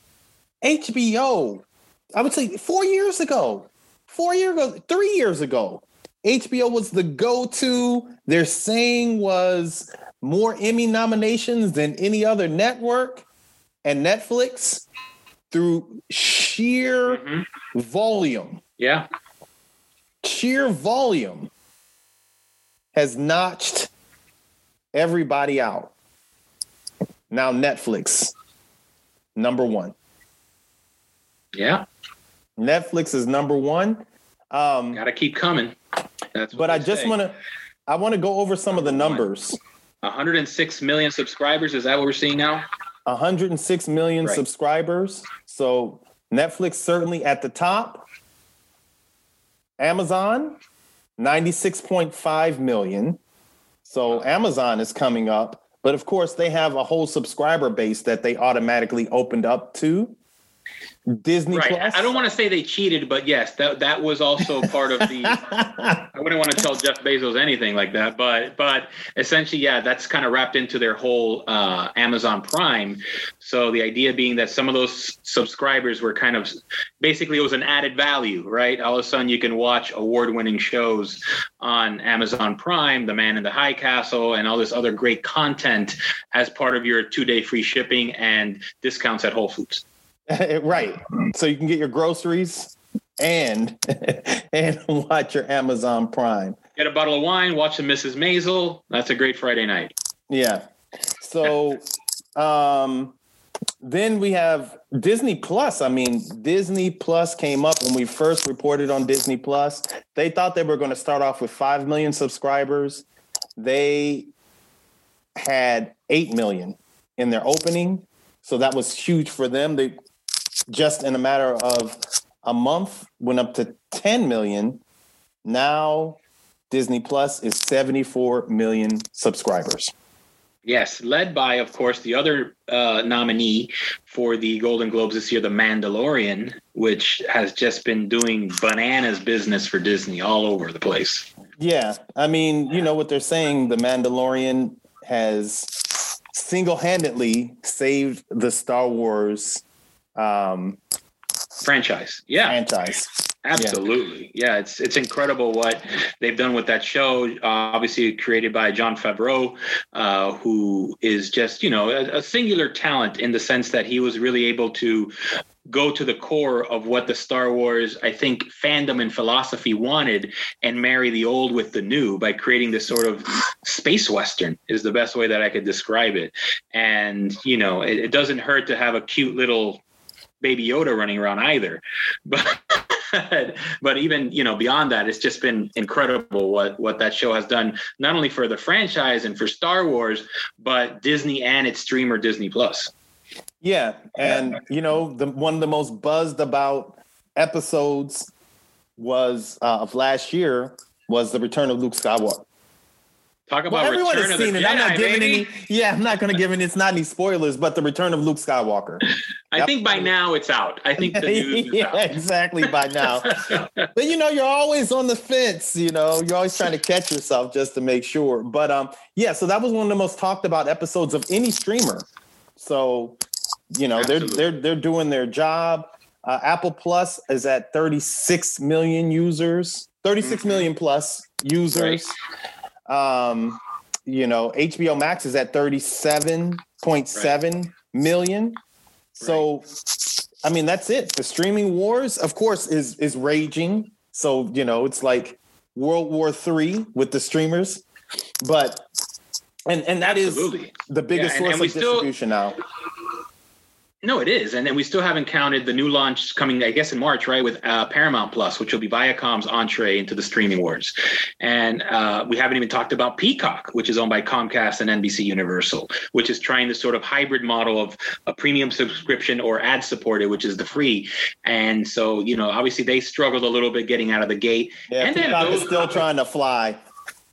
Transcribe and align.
HBO, 0.64 1.64
I 2.16 2.22
would 2.22 2.34
say 2.34 2.58
four 2.58 2.84
years 2.84 3.20
ago, 3.20 3.70
four 4.08 4.34
years 4.36 4.54
ago, 4.54 4.84
three 4.88 5.14
years 5.16 5.42
ago, 5.42 5.82
HBO 6.26 6.70
was 6.72 6.92
the 6.92 7.04
go-to. 7.04 8.10
Their 8.26 8.46
saying 8.46 9.20
was 9.20 9.94
more 10.22 10.58
Emmy 10.60 10.88
nominations 10.88 11.72
than 11.74 11.96
any 11.96 12.26
other 12.26 12.48
network, 12.48 13.24
and 13.86 14.06
Netflix 14.06 14.88
through 15.52 16.02
sheer 16.10 17.18
Mhm. 17.18 17.46
volume, 17.76 18.62
yeah, 18.78 19.08
sheer 20.26 20.68
volume 20.70 21.50
has 23.00 23.16
notched 23.16 23.88
everybody 24.94 25.62
out. 25.62 25.94
Now 27.32 27.54
Netflix, 27.54 28.34
number 29.38 29.64
one. 29.64 29.94
yeah, 31.56 31.86
Netflix 32.58 33.16
is 33.16 33.26
number 33.26 33.56
one. 33.58 34.06
Um, 34.52 34.96
got 34.96 35.06
to 35.06 35.14
keep 35.14 35.36
coming. 35.36 35.76
That's 36.34 36.54
but 36.54 36.70
I 36.70 36.78
just 36.78 37.08
want 37.08 37.22
to, 37.22 37.34
I 37.88 37.96
want 37.96 38.14
to 38.16 38.18
go 38.20 38.40
over 38.42 38.56
some 38.58 38.78
of 38.78 38.84
the 38.84 38.92
numbers. 38.92 39.58
106 40.02 40.82
million 40.82 41.12
subscribers. 41.12 41.74
Is 41.74 41.86
that 41.86 41.98
what 41.98 42.06
we're 42.06 42.12
seeing 42.14 42.38
now? 42.38 42.64
106 43.04 43.88
million 43.88 44.26
Right. 44.26 44.36
subscribers. 44.36 45.24
So 45.46 46.02
Netflix 46.34 46.76
certainly 46.76 47.24
at 47.24 47.42
the 47.42 47.50
top. 47.50 48.08
Amazon, 49.78 50.58
96.5 51.20 52.60
million. 52.60 53.20
So 53.84 54.24
Amazon 54.24 54.80
is 54.80 54.94
coming 54.94 55.28
up. 55.28 55.68
But 55.82 55.96
of 55.96 56.06
course, 56.06 56.34
they 56.34 56.50
have 56.50 56.76
a 56.76 56.84
whole 56.84 57.08
subscriber 57.08 57.70
base 57.70 58.02
that 58.04 58.24
they 58.24 58.38
automatically 58.38 59.08
opened 59.10 59.46
up 59.46 59.74
to. 59.76 60.16
Disney 61.16 61.58
Right. 61.58 61.70
Plus. 61.70 61.96
I 61.96 62.02
don't 62.02 62.14
want 62.14 62.26
to 62.26 62.32
say 62.32 62.48
they 62.50 62.62
cheated, 62.62 63.10
but 63.10 63.28
yes, 63.28 63.56
that 63.56 63.80
that 63.80 64.02
was 64.02 64.22
also 64.22 64.62
part 64.62 64.92
of 64.92 65.00
the. 65.00 65.24
I 65.26 66.10
wouldn't 66.20 66.40
want 66.40 66.52
to 66.52 66.58
tell 66.58 66.76
Jeff 66.76 67.02
Bezos 67.02 67.40
anything 67.40 67.76
like 67.76 67.94
that, 67.94 68.18
but 68.18 68.56
but 68.58 68.90
essentially, 69.18 69.62
yeah, 69.62 69.82
that's 69.82 70.06
kind 70.08 70.26
of 70.26 70.32
wrapped 70.32 70.56
into 70.56 70.78
their 70.78 70.94
whole 70.94 71.44
uh, 71.48 71.90
Amazon 71.96 72.42
Prime. 72.42 72.98
So 73.40 73.72
the 73.72 73.82
idea 73.82 74.14
being 74.14 74.36
that 74.36 74.50
some 74.50 74.68
of 74.68 74.74
those 74.74 75.18
subscribers 75.24 76.02
were 76.02 76.14
kind 76.14 76.36
of 76.36 76.52
basically 77.02 77.38
it 77.38 77.42
was 77.42 77.54
an 77.54 77.64
added 77.64 77.96
value, 77.96 78.48
right? 78.48 78.80
All 78.80 78.94
of 78.94 79.00
a 79.00 79.08
sudden, 79.08 79.30
you 79.30 79.40
can 79.40 79.56
watch 79.56 79.92
award-winning 79.94 80.60
shows 80.60 81.24
on 81.60 82.00
Amazon 82.02 82.56
Prime, 82.56 83.06
The 83.06 83.14
Man 83.14 83.38
in 83.38 83.44
the 83.44 83.52
High 83.52 83.74
Castle, 83.74 84.36
and 84.36 84.48
all 84.48 84.58
this 84.58 84.72
other 84.72 84.92
great 84.92 85.24
content 85.24 85.98
as 86.34 86.50
part 86.50 86.76
of 86.76 86.86
your 86.86 87.04
two-day 87.04 87.42
free 87.42 87.64
shipping 87.64 88.12
and 88.14 88.62
discounts 88.82 89.26
at 89.26 89.34
Whole 89.34 89.50
Foods. 89.50 89.86
right. 90.64 91.00
So 91.36 91.46
you 91.46 91.58
can 91.58 91.68
get 91.68 91.80
your 91.80 91.88
groceries 91.88 92.78
and 93.20 93.78
and 94.54 94.80
watch 94.88 95.36
your 95.36 95.50
Amazon 95.52 96.10
Prime. 96.10 96.56
Get 96.78 96.88
a 96.88 96.92
bottle 96.92 97.16
of 97.16 97.22
wine, 97.22 97.56
watch 97.56 97.78
the 97.78 97.84
Mrs. 97.84 98.16
Maisel. 98.16 98.82
That's 98.90 99.10
a 99.10 99.16
great 99.16 99.38
Friday 99.38 99.66
night. 99.66 99.94
Yeah. 100.30 100.68
So 101.22 101.80
um 102.36 103.14
then 103.82 104.20
we 104.20 104.32
have 104.32 104.78
Disney 105.00 105.36
Plus. 105.36 105.82
I 105.82 105.90
mean, 105.90 106.22
Disney 106.42 106.92
Plus 106.92 107.36
came 107.36 107.66
up 107.66 107.82
when 107.84 107.94
we 107.94 108.06
first 108.06 108.48
reported 108.48 108.90
on 108.90 109.06
Disney 109.06 109.38
Plus. 109.38 109.82
They 110.16 110.30
thought 110.30 110.56
they 110.56 110.64
were 110.64 110.78
going 110.78 110.90
to 110.90 110.96
start 110.96 111.22
off 111.22 111.42
with 111.42 111.52
5 111.52 111.88
million 111.88 112.14
subscribers. 112.14 113.06
They 113.58 114.28
had 115.36 115.94
8 116.10 116.34
million 116.34 116.78
in 117.18 117.30
their 117.30 117.46
opening. 117.46 118.06
So 118.42 118.58
that 118.58 118.74
was 118.74 118.96
huge 118.96 119.30
for 119.30 119.48
them. 119.48 119.76
They 119.76 119.96
just 120.70 121.04
in 121.04 121.16
a 121.16 121.20
matter 121.20 121.54
of 121.56 121.98
a 122.44 122.54
month 122.54 123.06
went 123.20 123.40
up 123.40 123.54
to 123.56 123.76
10 123.92 124.28
million. 124.28 124.80
Now 125.44 126.18
Disney 126.70 127.00
Plus 127.00 127.42
is 127.44 127.58
74 127.58 128.48
million 128.48 129.00
subscribers. 129.12 129.92
Yes, 130.64 131.02
led 131.02 131.34
by, 131.34 131.56
of 131.56 131.72
course, 131.72 132.02
the 132.02 132.14
other 132.14 132.56
uh, 132.68 133.02
nominee 133.06 133.70
for 134.06 134.38
the 134.38 134.60
Golden 134.60 134.90
Globes 134.90 135.16
this 135.16 135.32
year, 135.32 135.42
The 135.42 135.50
Mandalorian, 135.50 136.54
which 136.74 137.22
has 137.30 137.54
just 137.54 137.86
been 137.86 138.10
doing 138.10 138.52
bananas 138.62 139.20
business 139.20 139.66
for 139.66 139.80
Disney 139.80 140.22
all 140.22 140.46
over 140.46 140.72
the 140.72 140.80
place. 140.80 141.34
Yeah, 141.58 141.96
I 142.16 142.28
mean, 142.28 142.70
you 142.72 142.82
know 142.82 142.94
what 142.94 143.10
they're 143.10 143.20
saying. 143.20 143.70
The 143.70 143.78
Mandalorian 143.78 144.76
has 145.06 145.66
single-handedly 146.34 147.56
saved 147.64 148.26
the 148.30 148.52
Star 148.52 148.88
Wars 148.88 149.64
um, 150.16 150.78
Franchise. 151.64 152.22
Yeah, 152.28 152.48
franchise. 152.48 153.08
absolutely. 153.44 154.32
Yeah. 154.34 154.58
it's 154.58 154.80
it's 154.80 154.98
incredible 154.98 155.52
what 155.52 155.84
they've 156.20 156.38
done 156.38 156.54
with 156.54 156.68
that 156.68 156.84
show. 156.84 157.28
Uh, 157.28 157.40
obviously, 157.44 158.14
created 158.14 158.54
by 158.54 158.72
Jon 158.72 158.96
Favreau, 158.96 159.56
uh, 159.94 160.34
who 160.34 160.96
is 161.02 161.30
just 161.30 161.64
you 161.64 161.70
know 161.70 161.90
a, 161.90 162.18
a 162.18 162.24
singular 162.24 162.70
talent 162.70 163.20
in 163.20 163.32
the 163.32 163.40
sense 163.40 163.70
that 163.72 163.86
he 163.86 164.00
was 164.00 164.20
really 164.20 164.46
able 164.46 164.70
to 164.72 165.12
go 165.70 165.92
to 165.92 166.04
the 166.04 166.16
core 166.16 166.66
of 166.72 166.88
what 166.88 167.06
the 167.06 167.14
Star 167.14 167.54
Wars, 167.54 167.98
I 168.02 168.12
think, 168.12 168.44
fandom 168.46 169.02
and 169.02 169.14
philosophy 169.14 169.74
wanted 169.74 170.34
and 170.64 170.82
marry 170.82 171.10
the 171.10 171.26
old 171.26 171.52
with 171.52 171.74
the 171.74 171.82
new 171.82 172.18
by 172.18 172.34
creating 172.34 172.72
this 172.72 172.88
sort 172.88 173.06
of 173.06 173.24
space 173.66 174.10
western 174.10 174.58
is 174.68 174.82
the 174.82 174.92
best 174.92 175.16
way 175.16 175.28
that 175.28 175.44
I 175.44 175.50
could 175.50 175.66
describe 175.66 176.16
it. 176.16 176.34
And, 176.74 177.38
you 177.46 177.58
know, 177.58 177.84
it, 177.84 178.00
it 178.00 178.12
doesn't 178.12 178.40
hurt 178.40 178.66
to 178.68 178.76
have 178.78 178.96
a 178.96 179.02
cute 179.02 179.36
little 179.36 179.84
baby 180.42 180.68
Yoda 180.68 180.96
running 180.96 181.18
around 181.18 181.40
either. 181.40 181.82
But 183.12 183.56
but 183.82 183.98
even, 183.98 184.32
you 184.32 184.44
know, 184.44 184.56
beyond 184.56 184.92
that, 184.92 185.10
it's 185.10 185.18
just 185.18 185.42
been 185.42 185.72
incredible 185.76 186.52
what 186.52 186.80
what 186.80 187.00
that 187.00 187.12
show 187.12 187.34
has 187.34 187.48
done, 187.48 187.80
not 187.98 188.16
only 188.16 188.30
for 188.30 188.48
the 188.48 188.56
franchise 188.56 189.26
and 189.26 189.36
for 189.36 189.48
Star 189.48 189.88
Wars, 189.88 190.28
but 190.60 191.02
Disney 191.02 191.42
and 191.42 191.66
its 191.66 191.80
streamer 191.80 192.20
Disney 192.20 192.50
Plus. 192.50 192.92
Yeah, 193.62 193.94
and 194.18 194.60
you 194.70 194.82
know, 194.82 195.14
the 195.14 195.26
one 195.26 195.56
of 195.56 195.60
the 195.60 195.68
most 195.68 196.02
buzzed 196.02 196.40
about 196.40 197.00
episodes 197.36 198.32
was 198.98 199.58
uh, 199.62 199.80
of 199.80 199.96
last 199.96 200.32
year 200.34 200.76
was 201.08 201.32
the 201.32 201.40
return 201.40 201.72
of 201.72 201.80
Luke 201.80 201.94
Skywalker. 201.94 202.46
Talk 203.50 203.66
about 203.66 203.72
Well, 203.84 203.86
everyone 203.92 204.16
has 204.16 204.38
seen 204.38 204.56
it. 204.56 204.64
I'm 204.64 204.78
not 204.78 204.96
giving 204.96 205.20
baby. 205.20 205.36
any. 205.42 205.48
Yeah, 205.70 205.92
I'm 205.94 206.04
not 206.04 206.20
going 206.20 206.32
to 206.32 206.38
give 206.38 206.52
any. 206.52 206.64
It's 206.64 206.76
not 206.76 206.94
any 206.94 207.04
spoilers, 207.04 207.58
but 207.58 207.74
the 207.76 207.82
return 207.82 208.14
of 208.14 208.20
Luke 208.20 208.38
Skywalker. 208.38 209.00
I 209.52 209.58
Yep. 209.58 209.66
think 209.68 209.84
by 209.84 209.98
now 209.98 210.36
it's 210.36 210.52
out. 210.52 210.80
I 210.86 210.94
think 210.94 211.16
the 211.16 211.22
news 211.28 211.74
yeah, 211.74 211.88
out. 211.88 212.12
exactly. 212.12 212.68
By 212.68 212.88
now, 212.90 213.22
but 213.76 214.04
you 214.04 214.18
know, 214.18 214.30
you're 214.30 214.46
always 214.46 214.92
on 214.92 215.08
the 215.08 215.16
fence. 215.16 215.76
You 215.76 215.90
know, 215.90 216.22
you're 216.22 216.36
always 216.36 216.56
trying 216.56 216.74
to 216.74 216.78
catch 216.78 217.12
yourself 217.12 217.52
just 217.52 217.74
to 217.74 217.82
make 217.82 218.04
sure. 218.04 218.44
But 218.44 218.70
um, 218.70 218.90
yeah. 219.16 219.34
So 219.34 219.48
that 219.48 219.60
was 219.62 219.72
one 219.72 219.84
of 219.84 219.90
the 219.90 219.96
most 219.96 220.20
talked 220.20 220.46
about 220.46 220.68
episodes 220.68 221.16
of 221.16 221.26
any 221.32 221.50
streamer. 221.50 222.00
So, 222.56 223.18
you 223.80 223.88
know, 223.88 224.04
they're 224.04 224.20
they're 224.20 224.52
they're 224.52 224.76
doing 224.76 225.10
their 225.10 225.26
job. 225.26 225.88
Uh, 226.24 226.40
Apple 226.44 226.70
Plus 226.72 227.20
is 227.30 227.48
at 227.48 227.74
36 227.74 228.60
million 228.60 229.10
users, 229.10 229.88
36 230.04 230.44
Mhm. 230.44 230.46
million 230.46 230.76
plus 230.76 231.26
users. 231.44 232.06
Um, 232.90 233.58
you 234.06 234.28
know, 234.28 234.52
HBO 234.56 234.98
Max 234.98 235.26
is 235.26 235.36
at 235.36 235.52
37.7 235.54 237.74
million. 237.94 238.54
So, 239.14 239.64
I 240.44 240.50
mean, 240.50 240.66
that's 240.66 240.90
it. 240.90 241.14
The 241.16 241.24
streaming 241.24 241.76
wars, 241.76 242.18
of 242.18 242.36
course, 242.36 242.68
is 242.68 242.98
is 243.00 243.16
raging. 243.16 243.92
So, 244.12 244.50
you 244.54 244.66
know, 244.66 244.86
it's 244.86 245.04
like 245.04 245.40
World 245.76 246.10
War 246.12 246.32
Three 246.32 246.86
with 246.94 247.12
the 247.12 247.20
streamers. 247.20 247.84
But 248.48 248.80
and 249.68 249.82
and 249.84 250.02
that 250.02 250.18
is 250.18 250.30
Absolutely. 250.30 250.72
the 250.88 251.04
biggest 251.04 251.40
Yeah, 251.40 251.48
and- 251.48 251.56
source 251.56 251.56
and 251.56 251.66
of 251.66 251.72
still- 251.72 251.92
distribution 251.94 252.30
now. 252.30 252.54
No, 254.02 254.20
it 254.22 254.30
is, 254.30 254.54
and 254.54 254.66
then 254.66 254.76
we 254.76 254.84
still 254.84 255.02
haven't 255.02 255.26
counted 255.26 255.66
the 255.66 255.74
new 255.74 255.90
launch 255.90 256.34
coming, 256.36 256.64
I 256.64 256.72
guess, 256.72 256.94
in 256.94 257.00
March, 257.00 257.28
right, 257.28 257.44
with 257.44 257.60
uh, 257.66 257.86
Paramount 257.88 258.32
Plus, 258.32 258.58
which 258.58 258.72
will 258.72 258.80
be 258.80 258.88
Viacom's 258.88 259.46
entree 259.46 260.00
into 260.00 260.16
the 260.16 260.22
streaming 260.24 260.62
wars, 260.62 260.94
and 261.42 261.82
uh, 261.82 262.26
we 262.30 262.38
haven't 262.38 262.56
even 262.56 262.70
talked 262.70 262.94
about 262.94 263.18
Peacock, 263.18 263.72
which 263.74 263.90
is 263.90 263.98
owned 263.98 264.10
by 264.10 264.22
Comcast 264.22 264.80
and 264.80 264.90
NBC 264.90 265.26
Universal, 265.26 265.90
which 266.14 266.30
is 266.30 266.40
trying 266.40 266.70
this 266.70 266.80
sort 266.80 266.96
of 266.96 267.04
hybrid 267.04 267.44
model 267.44 267.78
of 267.82 267.98
a 268.26 268.34
premium 268.34 268.72
subscription 268.72 269.42
or 269.42 269.60
ad 269.62 269.84
supported, 269.84 270.28
which 270.30 270.46
is 270.46 270.56
the 270.56 270.66
free, 270.66 271.10
and 271.44 271.86
so 271.86 272.22
you 272.22 272.38
know, 272.38 272.50
obviously 272.50 272.86
they 272.86 273.02
struggled 273.02 273.44
a 273.44 273.50
little 273.50 273.70
bit 273.70 273.86
getting 273.86 274.12
out 274.12 274.22
of 274.22 274.30
the 274.30 274.36
gate, 274.36 274.72
Yeah, 274.90 275.08
and 275.08 275.16
then 275.16 275.26
Peacock 275.26 275.50
is 275.50 275.60
those- 275.60 275.68
still 275.68 275.88
trying 275.90 276.16
to 276.16 276.24
fly. 276.26 276.78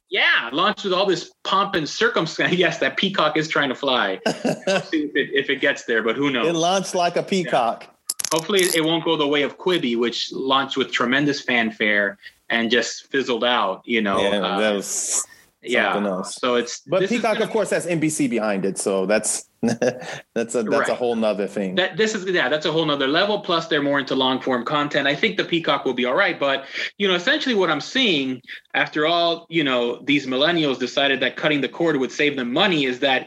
Yeah, 0.09 0.49
launched 0.53 0.85
with 0.85 0.93
all 0.93 1.07
this 1.07 1.33
pomp 1.45 1.75
and 1.75 1.89
circumstance. 1.89 2.53
Yes, 2.57 2.79
that 2.79 2.97
Peacock 2.97 3.37
is 3.37 3.49
trying 3.49 3.69
to 3.69 3.75
fly. 3.75 4.21
We'll 4.67 4.81
see 4.83 5.05
if 5.05 5.17
it, 5.17 5.31
if 5.33 5.51
it 5.51 5.61
gets 5.61 5.85
there, 5.85 6.03
but 6.03 6.17
who 6.17 6.31
knows? 6.31 6.49
It 6.49 6.55
launched 6.55 6.95
like 6.95 7.17
a 7.17 7.23
peacock. 7.23 7.87
hopefully 8.33 8.63
it 8.75 8.85
won't 8.85 9.05
go 9.05 9.17
the 9.17 9.27
way 9.27 9.43
of 9.43 9.59
Quibi, 9.59 9.97
which 9.99 10.33
launched 10.33 10.77
with 10.77 10.93
tremendous 10.93 11.41
fanfare 11.41 12.19
and 12.51 12.71
just 12.71 13.11
fizzled 13.11 13.45
out. 13.45 13.83
You 13.85 14.03
know, 14.03 14.21
yeah, 14.21 14.39
uh, 14.39 14.59
that 14.61 14.73
was 14.75 15.25
yeah. 15.73 16.07
else. 16.07 16.37
So 16.37 16.55
it's 16.55 16.81
But 16.81 17.09
Peacock, 17.09 17.41
of 17.41 17.51
course, 17.51 17.71
has 17.71 17.87
NBC 17.87 18.29
behind 18.29 18.65
it, 18.65 18.79
so 18.79 19.07
that's 19.07 19.49
that's 19.63 20.55
a 20.55 20.63
that's 20.63 20.89
a 20.89 20.95
whole 20.95 21.17
nother 21.17 21.47
thing. 21.47 21.75
that 21.77 21.97
this 21.97 22.15
is 22.15 22.27
yeah 22.27 22.49
that's 22.49 22.67
a 22.67 22.73
whole 22.73 22.85
nother 22.85 23.07
level 23.07 23.41
plus 23.41 23.67
they're 23.67 23.83
more 23.83 23.99
into 23.99 24.15
long 24.15 24.41
form 24.41 24.65
content 24.65 25.09
i 25.09 25.15
think 25.15 25.37
the 25.37 25.45
peacock 25.45 25.85
will 25.85 25.95
be 25.95 26.05
all 26.05 26.15
right 26.15 26.39
but 26.39 26.67
you 26.99 27.09
know 27.09 27.15
essentially 27.15 27.55
what 27.55 27.71
i'm 27.71 27.81
seeing 27.81 28.41
after 28.75 29.07
all 29.07 29.47
you 29.49 29.65
know 29.65 30.03
these 30.05 30.27
millennials 30.27 30.79
decided 30.79 31.21
that 31.21 31.37
cutting 31.37 31.63
the 31.63 31.69
cord 31.69 31.97
would 31.97 32.13
save 32.13 32.37
them 32.37 32.53
money 32.53 32.85
is 32.85 33.01
that 33.01 33.27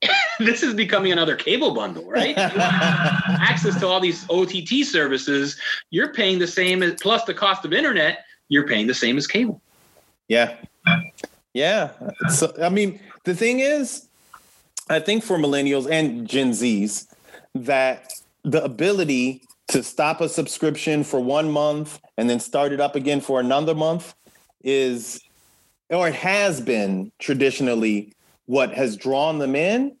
this 0.38 0.62
is 0.62 0.74
becoming 0.74 1.12
another 1.12 1.34
cable 1.34 1.74
bundle 1.74 2.08
right 2.08 2.36
access 2.38 3.78
to 3.80 3.86
all 3.86 4.00
these 4.00 4.28
ott 4.28 4.52
services 4.84 5.58
you're 5.90 6.12
paying 6.12 6.38
the 6.38 6.46
same 6.46 6.82
as 6.82 6.94
plus 7.00 7.24
the 7.24 7.34
cost 7.34 7.64
of 7.64 7.72
internet 7.72 8.24
you're 8.48 8.66
paying 8.66 8.86
the 8.86 8.94
same 8.94 9.16
as 9.16 9.26
cable 9.26 9.60
Yeah. 10.28 10.56
Yeah. 11.52 11.90
So, 12.28 12.52
I 12.62 12.68
mean, 12.68 13.00
the 13.24 13.34
thing 13.34 13.60
is, 13.60 14.08
I 14.88 15.00
think 15.00 15.24
for 15.24 15.36
millennials 15.36 15.90
and 15.90 16.28
Gen 16.28 16.50
Zs, 16.50 17.06
that 17.54 18.12
the 18.44 18.62
ability 18.64 19.42
to 19.68 19.82
stop 19.82 20.20
a 20.20 20.28
subscription 20.28 21.04
for 21.04 21.20
one 21.20 21.50
month 21.50 22.00
and 22.16 22.28
then 22.28 22.40
start 22.40 22.72
it 22.72 22.80
up 22.80 22.96
again 22.96 23.20
for 23.20 23.40
another 23.40 23.74
month 23.74 24.14
is, 24.62 25.20
or 25.90 26.08
it 26.08 26.14
has 26.14 26.60
been 26.60 27.12
traditionally 27.18 28.12
what 28.46 28.72
has 28.72 28.96
drawn 28.96 29.38
them 29.38 29.54
in. 29.54 29.96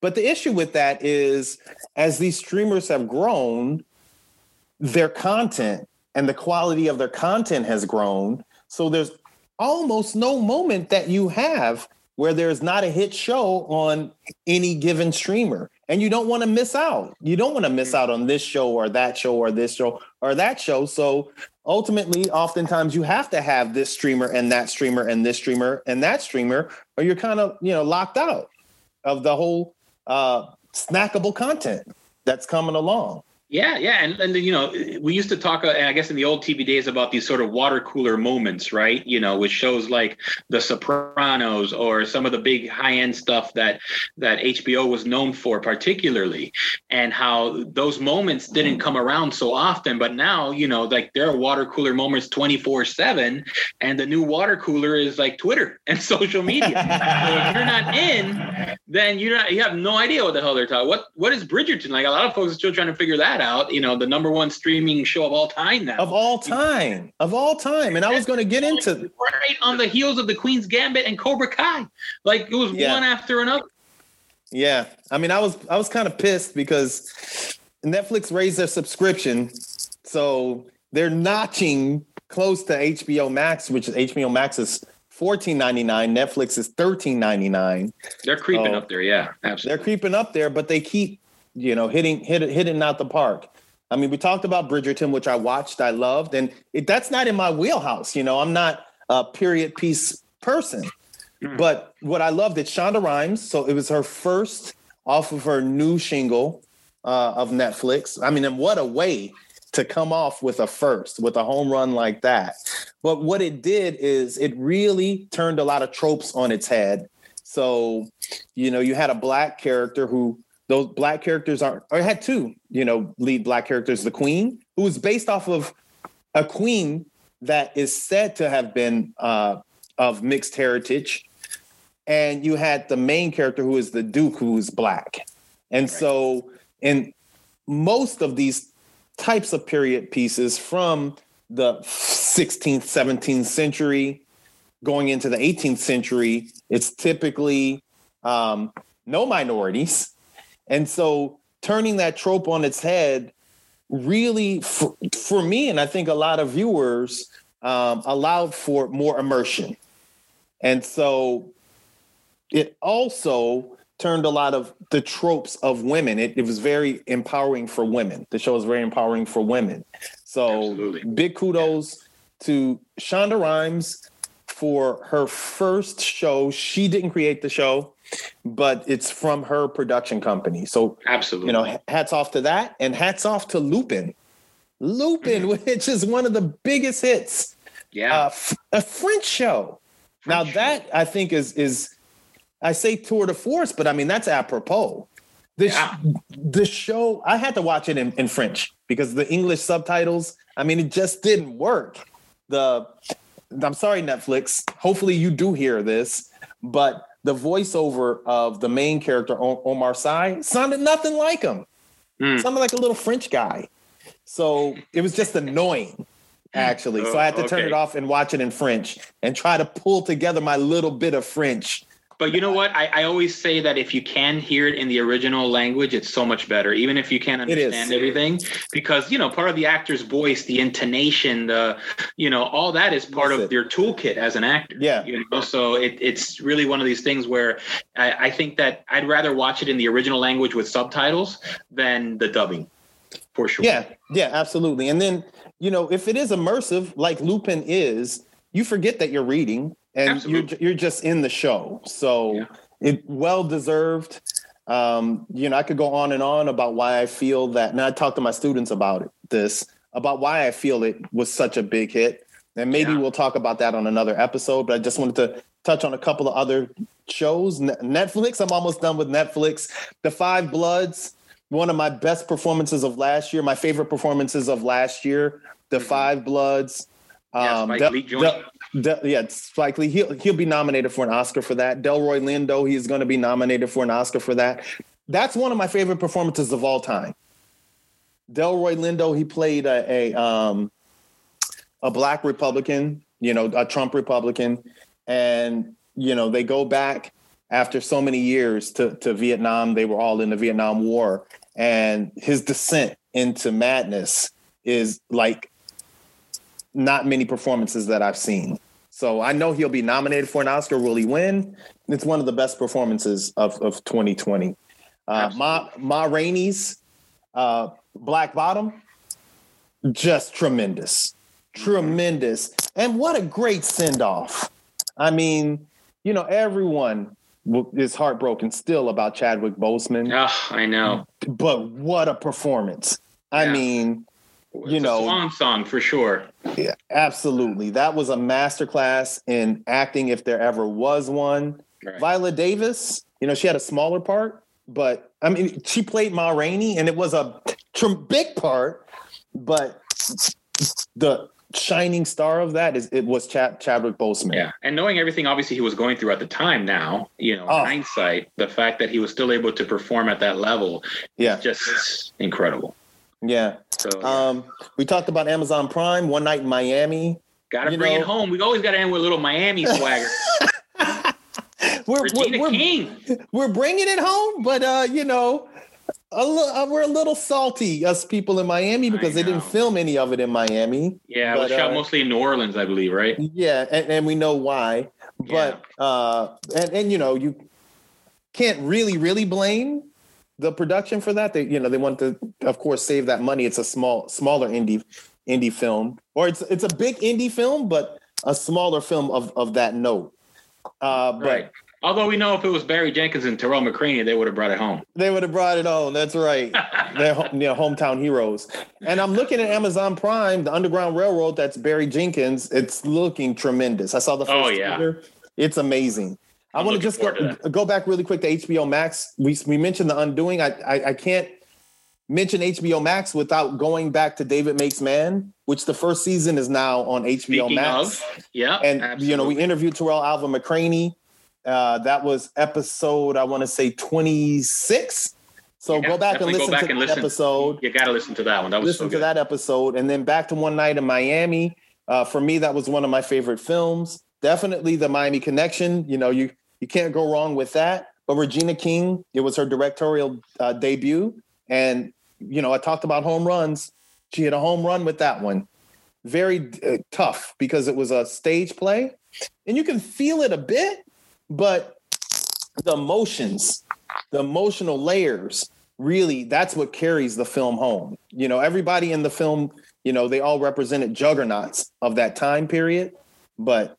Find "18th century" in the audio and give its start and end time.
145.36-146.50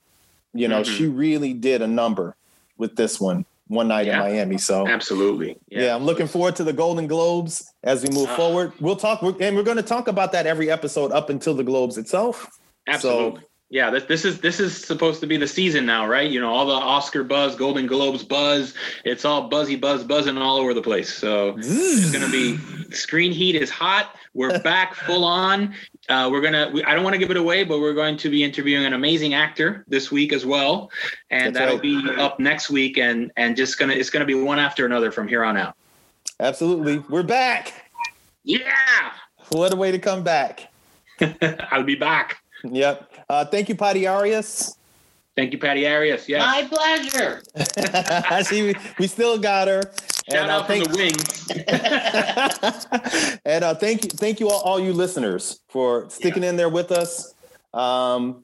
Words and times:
you 0.54 0.68
know, 0.68 0.84
mm-hmm. 0.84 0.94
she 0.94 1.08
really 1.08 1.54
did 1.54 1.82
a 1.82 1.88
number 1.88 2.36
with 2.78 2.96
this 2.96 3.20
one 3.20 3.46
one 3.68 3.88
night 3.88 4.06
yeah, 4.06 4.14
in 4.14 4.20
Miami. 4.20 4.58
So 4.58 4.88
absolutely, 4.88 5.58
yeah. 5.68 5.82
yeah. 5.82 5.96
I'm 5.96 6.04
looking 6.04 6.28
forward 6.28 6.56
to 6.58 6.64
the 6.64 6.74
Golden 6.74 7.08
Globes 7.08 7.74
as 7.84 8.04
we 8.04 8.10
move 8.10 8.30
uh, 8.30 8.36
forward. 8.36 8.74
We'll 8.80 8.96
talk, 8.96 9.22
and 9.22 9.56
we're 9.56 9.64
going 9.64 9.78
to 9.78 9.84
talk 9.84 10.08
about 10.08 10.32
that 10.34 10.46
every 10.46 10.70
episode 10.70 11.12
up 11.12 11.30
until 11.30 11.54
the 11.54 11.64
Globes 11.64 11.98
itself. 11.98 12.50
Absolutely. 12.88 13.42
So 13.42 13.48
Yeah, 13.70 13.90
this, 13.90 14.04
this 14.04 14.26
is 14.26 14.40
this 14.42 14.60
is 14.60 14.86
supposed 14.86 15.20
to 15.22 15.28
be 15.28 15.38
the 15.38 15.48
season 15.48 15.86
now, 15.86 16.08
right? 16.08 16.30
You 16.30 16.40
know, 16.40 16.54
all 16.54 16.68
the 16.68 16.74
Oscar 16.74 17.24
buzz, 17.24 17.56
Golden 17.56 17.88
Globes 17.88 18.24
buzz, 18.24 18.76
it's 19.04 19.26
all 19.26 19.50
buzzy 19.50 19.76
buzz 19.76 20.04
buzzing 20.04 20.38
all 20.38 20.58
over 20.58 20.74
the 20.74 20.84
place. 20.84 21.12
So 21.12 21.56
it's 21.58 22.12
gonna 22.12 22.30
be 22.30 22.58
screen 22.92 23.32
heat 23.32 23.56
is 23.56 23.72
hot. 23.72 24.16
We're 24.36 24.60
back 24.64 24.94
full 24.94 25.26
on. 25.26 25.74
Uh, 26.08 26.30
we're 26.32 26.42
gonna. 26.42 26.70
We, 26.72 26.84
I 26.84 26.94
don't 26.94 27.04
want 27.04 27.16
to 27.16 27.18
give 27.18 27.32
it 27.32 27.38
away, 27.38 27.64
but 27.64 27.80
we're 27.80 27.96
going 27.96 28.18
to 28.18 28.30
be 28.30 28.44
interviewing 28.44 28.86
an 28.86 28.94
amazing 28.94 29.34
actor 29.34 29.84
this 29.88 30.12
week 30.12 30.32
as 30.32 30.46
well, 30.46 30.92
and 31.32 31.56
That's 31.56 31.66
that'll 31.66 31.76
right. 31.80 31.82
be 31.82 32.22
up 32.22 32.40
next 32.40 32.70
week. 32.70 32.98
And 33.00 33.32
and 33.38 33.56
just 33.56 33.80
gonna 33.80 33.94
it's 33.94 34.12
gonna 34.12 34.26
be 34.26 34.36
one 34.36 34.60
after 34.60 34.86
another 34.86 35.12
from 35.12 35.28
here 35.28 35.44
on 35.44 35.58
out. 35.58 35.76
Absolutely. 36.40 37.00
We're 37.10 37.24
back. 37.24 37.74
Yeah, 38.44 39.12
What 39.50 39.74
a 39.74 39.76
way 39.76 39.92
to 39.92 39.98
come 39.98 40.22
back. 40.22 40.72
I'll 41.72 41.82
be 41.82 41.96
back. 41.96 42.44
Yep. 42.64 43.12
Uh, 43.28 43.46
thank 43.46 43.70
you, 43.70 43.76
Patty 43.76 44.06
Arias. 44.06 44.78
Thank 45.36 45.52
you, 45.52 45.58
Patty 45.58 45.88
Arias. 45.88 46.30
Yes. 46.30 46.42
My 46.46 46.68
pleasure. 46.68 47.42
she, 48.48 48.76
we 49.00 49.08
still 49.08 49.40
got 49.40 49.68
her. 49.68 49.82
Shout 50.32 50.42
And, 50.42 50.52
uh, 50.52 50.54
out 50.56 50.66
from 50.68 50.76
thank- 50.76 50.90
the 50.90 50.98
wings. 50.98 51.42
and 53.46 53.64
uh, 53.64 53.76
thank 53.76 54.04
you, 54.04 54.10
thank 54.10 54.40
you 54.40 54.50
all, 54.50 54.62
all 54.62 54.80
you 54.80 54.92
listeners 54.94 55.60
for 55.70 56.10
sticking 56.10 56.44
in 56.44 56.56
there 56.56 56.70
with 56.70 56.92
us. 56.92 57.34
Um, 57.74 58.44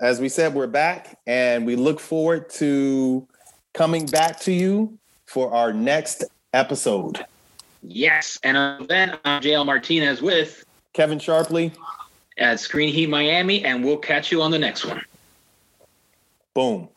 as 0.00 0.20
we 0.20 0.28
said, 0.28 0.54
we're 0.54 0.66
back, 0.66 1.18
and 1.26 1.64
we 1.66 1.76
look 1.76 1.98
forward 1.98 2.50
to 2.50 3.26
coming 3.74 4.06
back 4.06 4.38
to 4.40 4.52
you 4.52 4.98
for 5.26 5.52
our 5.54 5.72
next 5.72 6.24
episode. 6.52 7.24
Yes. 7.82 8.38
And 8.42 8.56
uh, 8.56 8.78
then 8.88 9.18
I'm 9.24 9.40
JL 9.40 9.64
Martinez 9.64 10.20
with 10.20 10.64
Kevin 10.92 11.18
Sharpley, 11.18 11.72
at 12.36 12.60
Screen 12.60 12.92
Heat 12.92 13.08
Miami, 13.08 13.64
and 13.64 13.84
we'll 13.84 13.96
catch 13.96 14.30
you 14.30 14.42
on 14.42 14.50
the 14.50 14.58
next 14.58 14.84
one. 14.84 15.02
boom. 16.54 16.88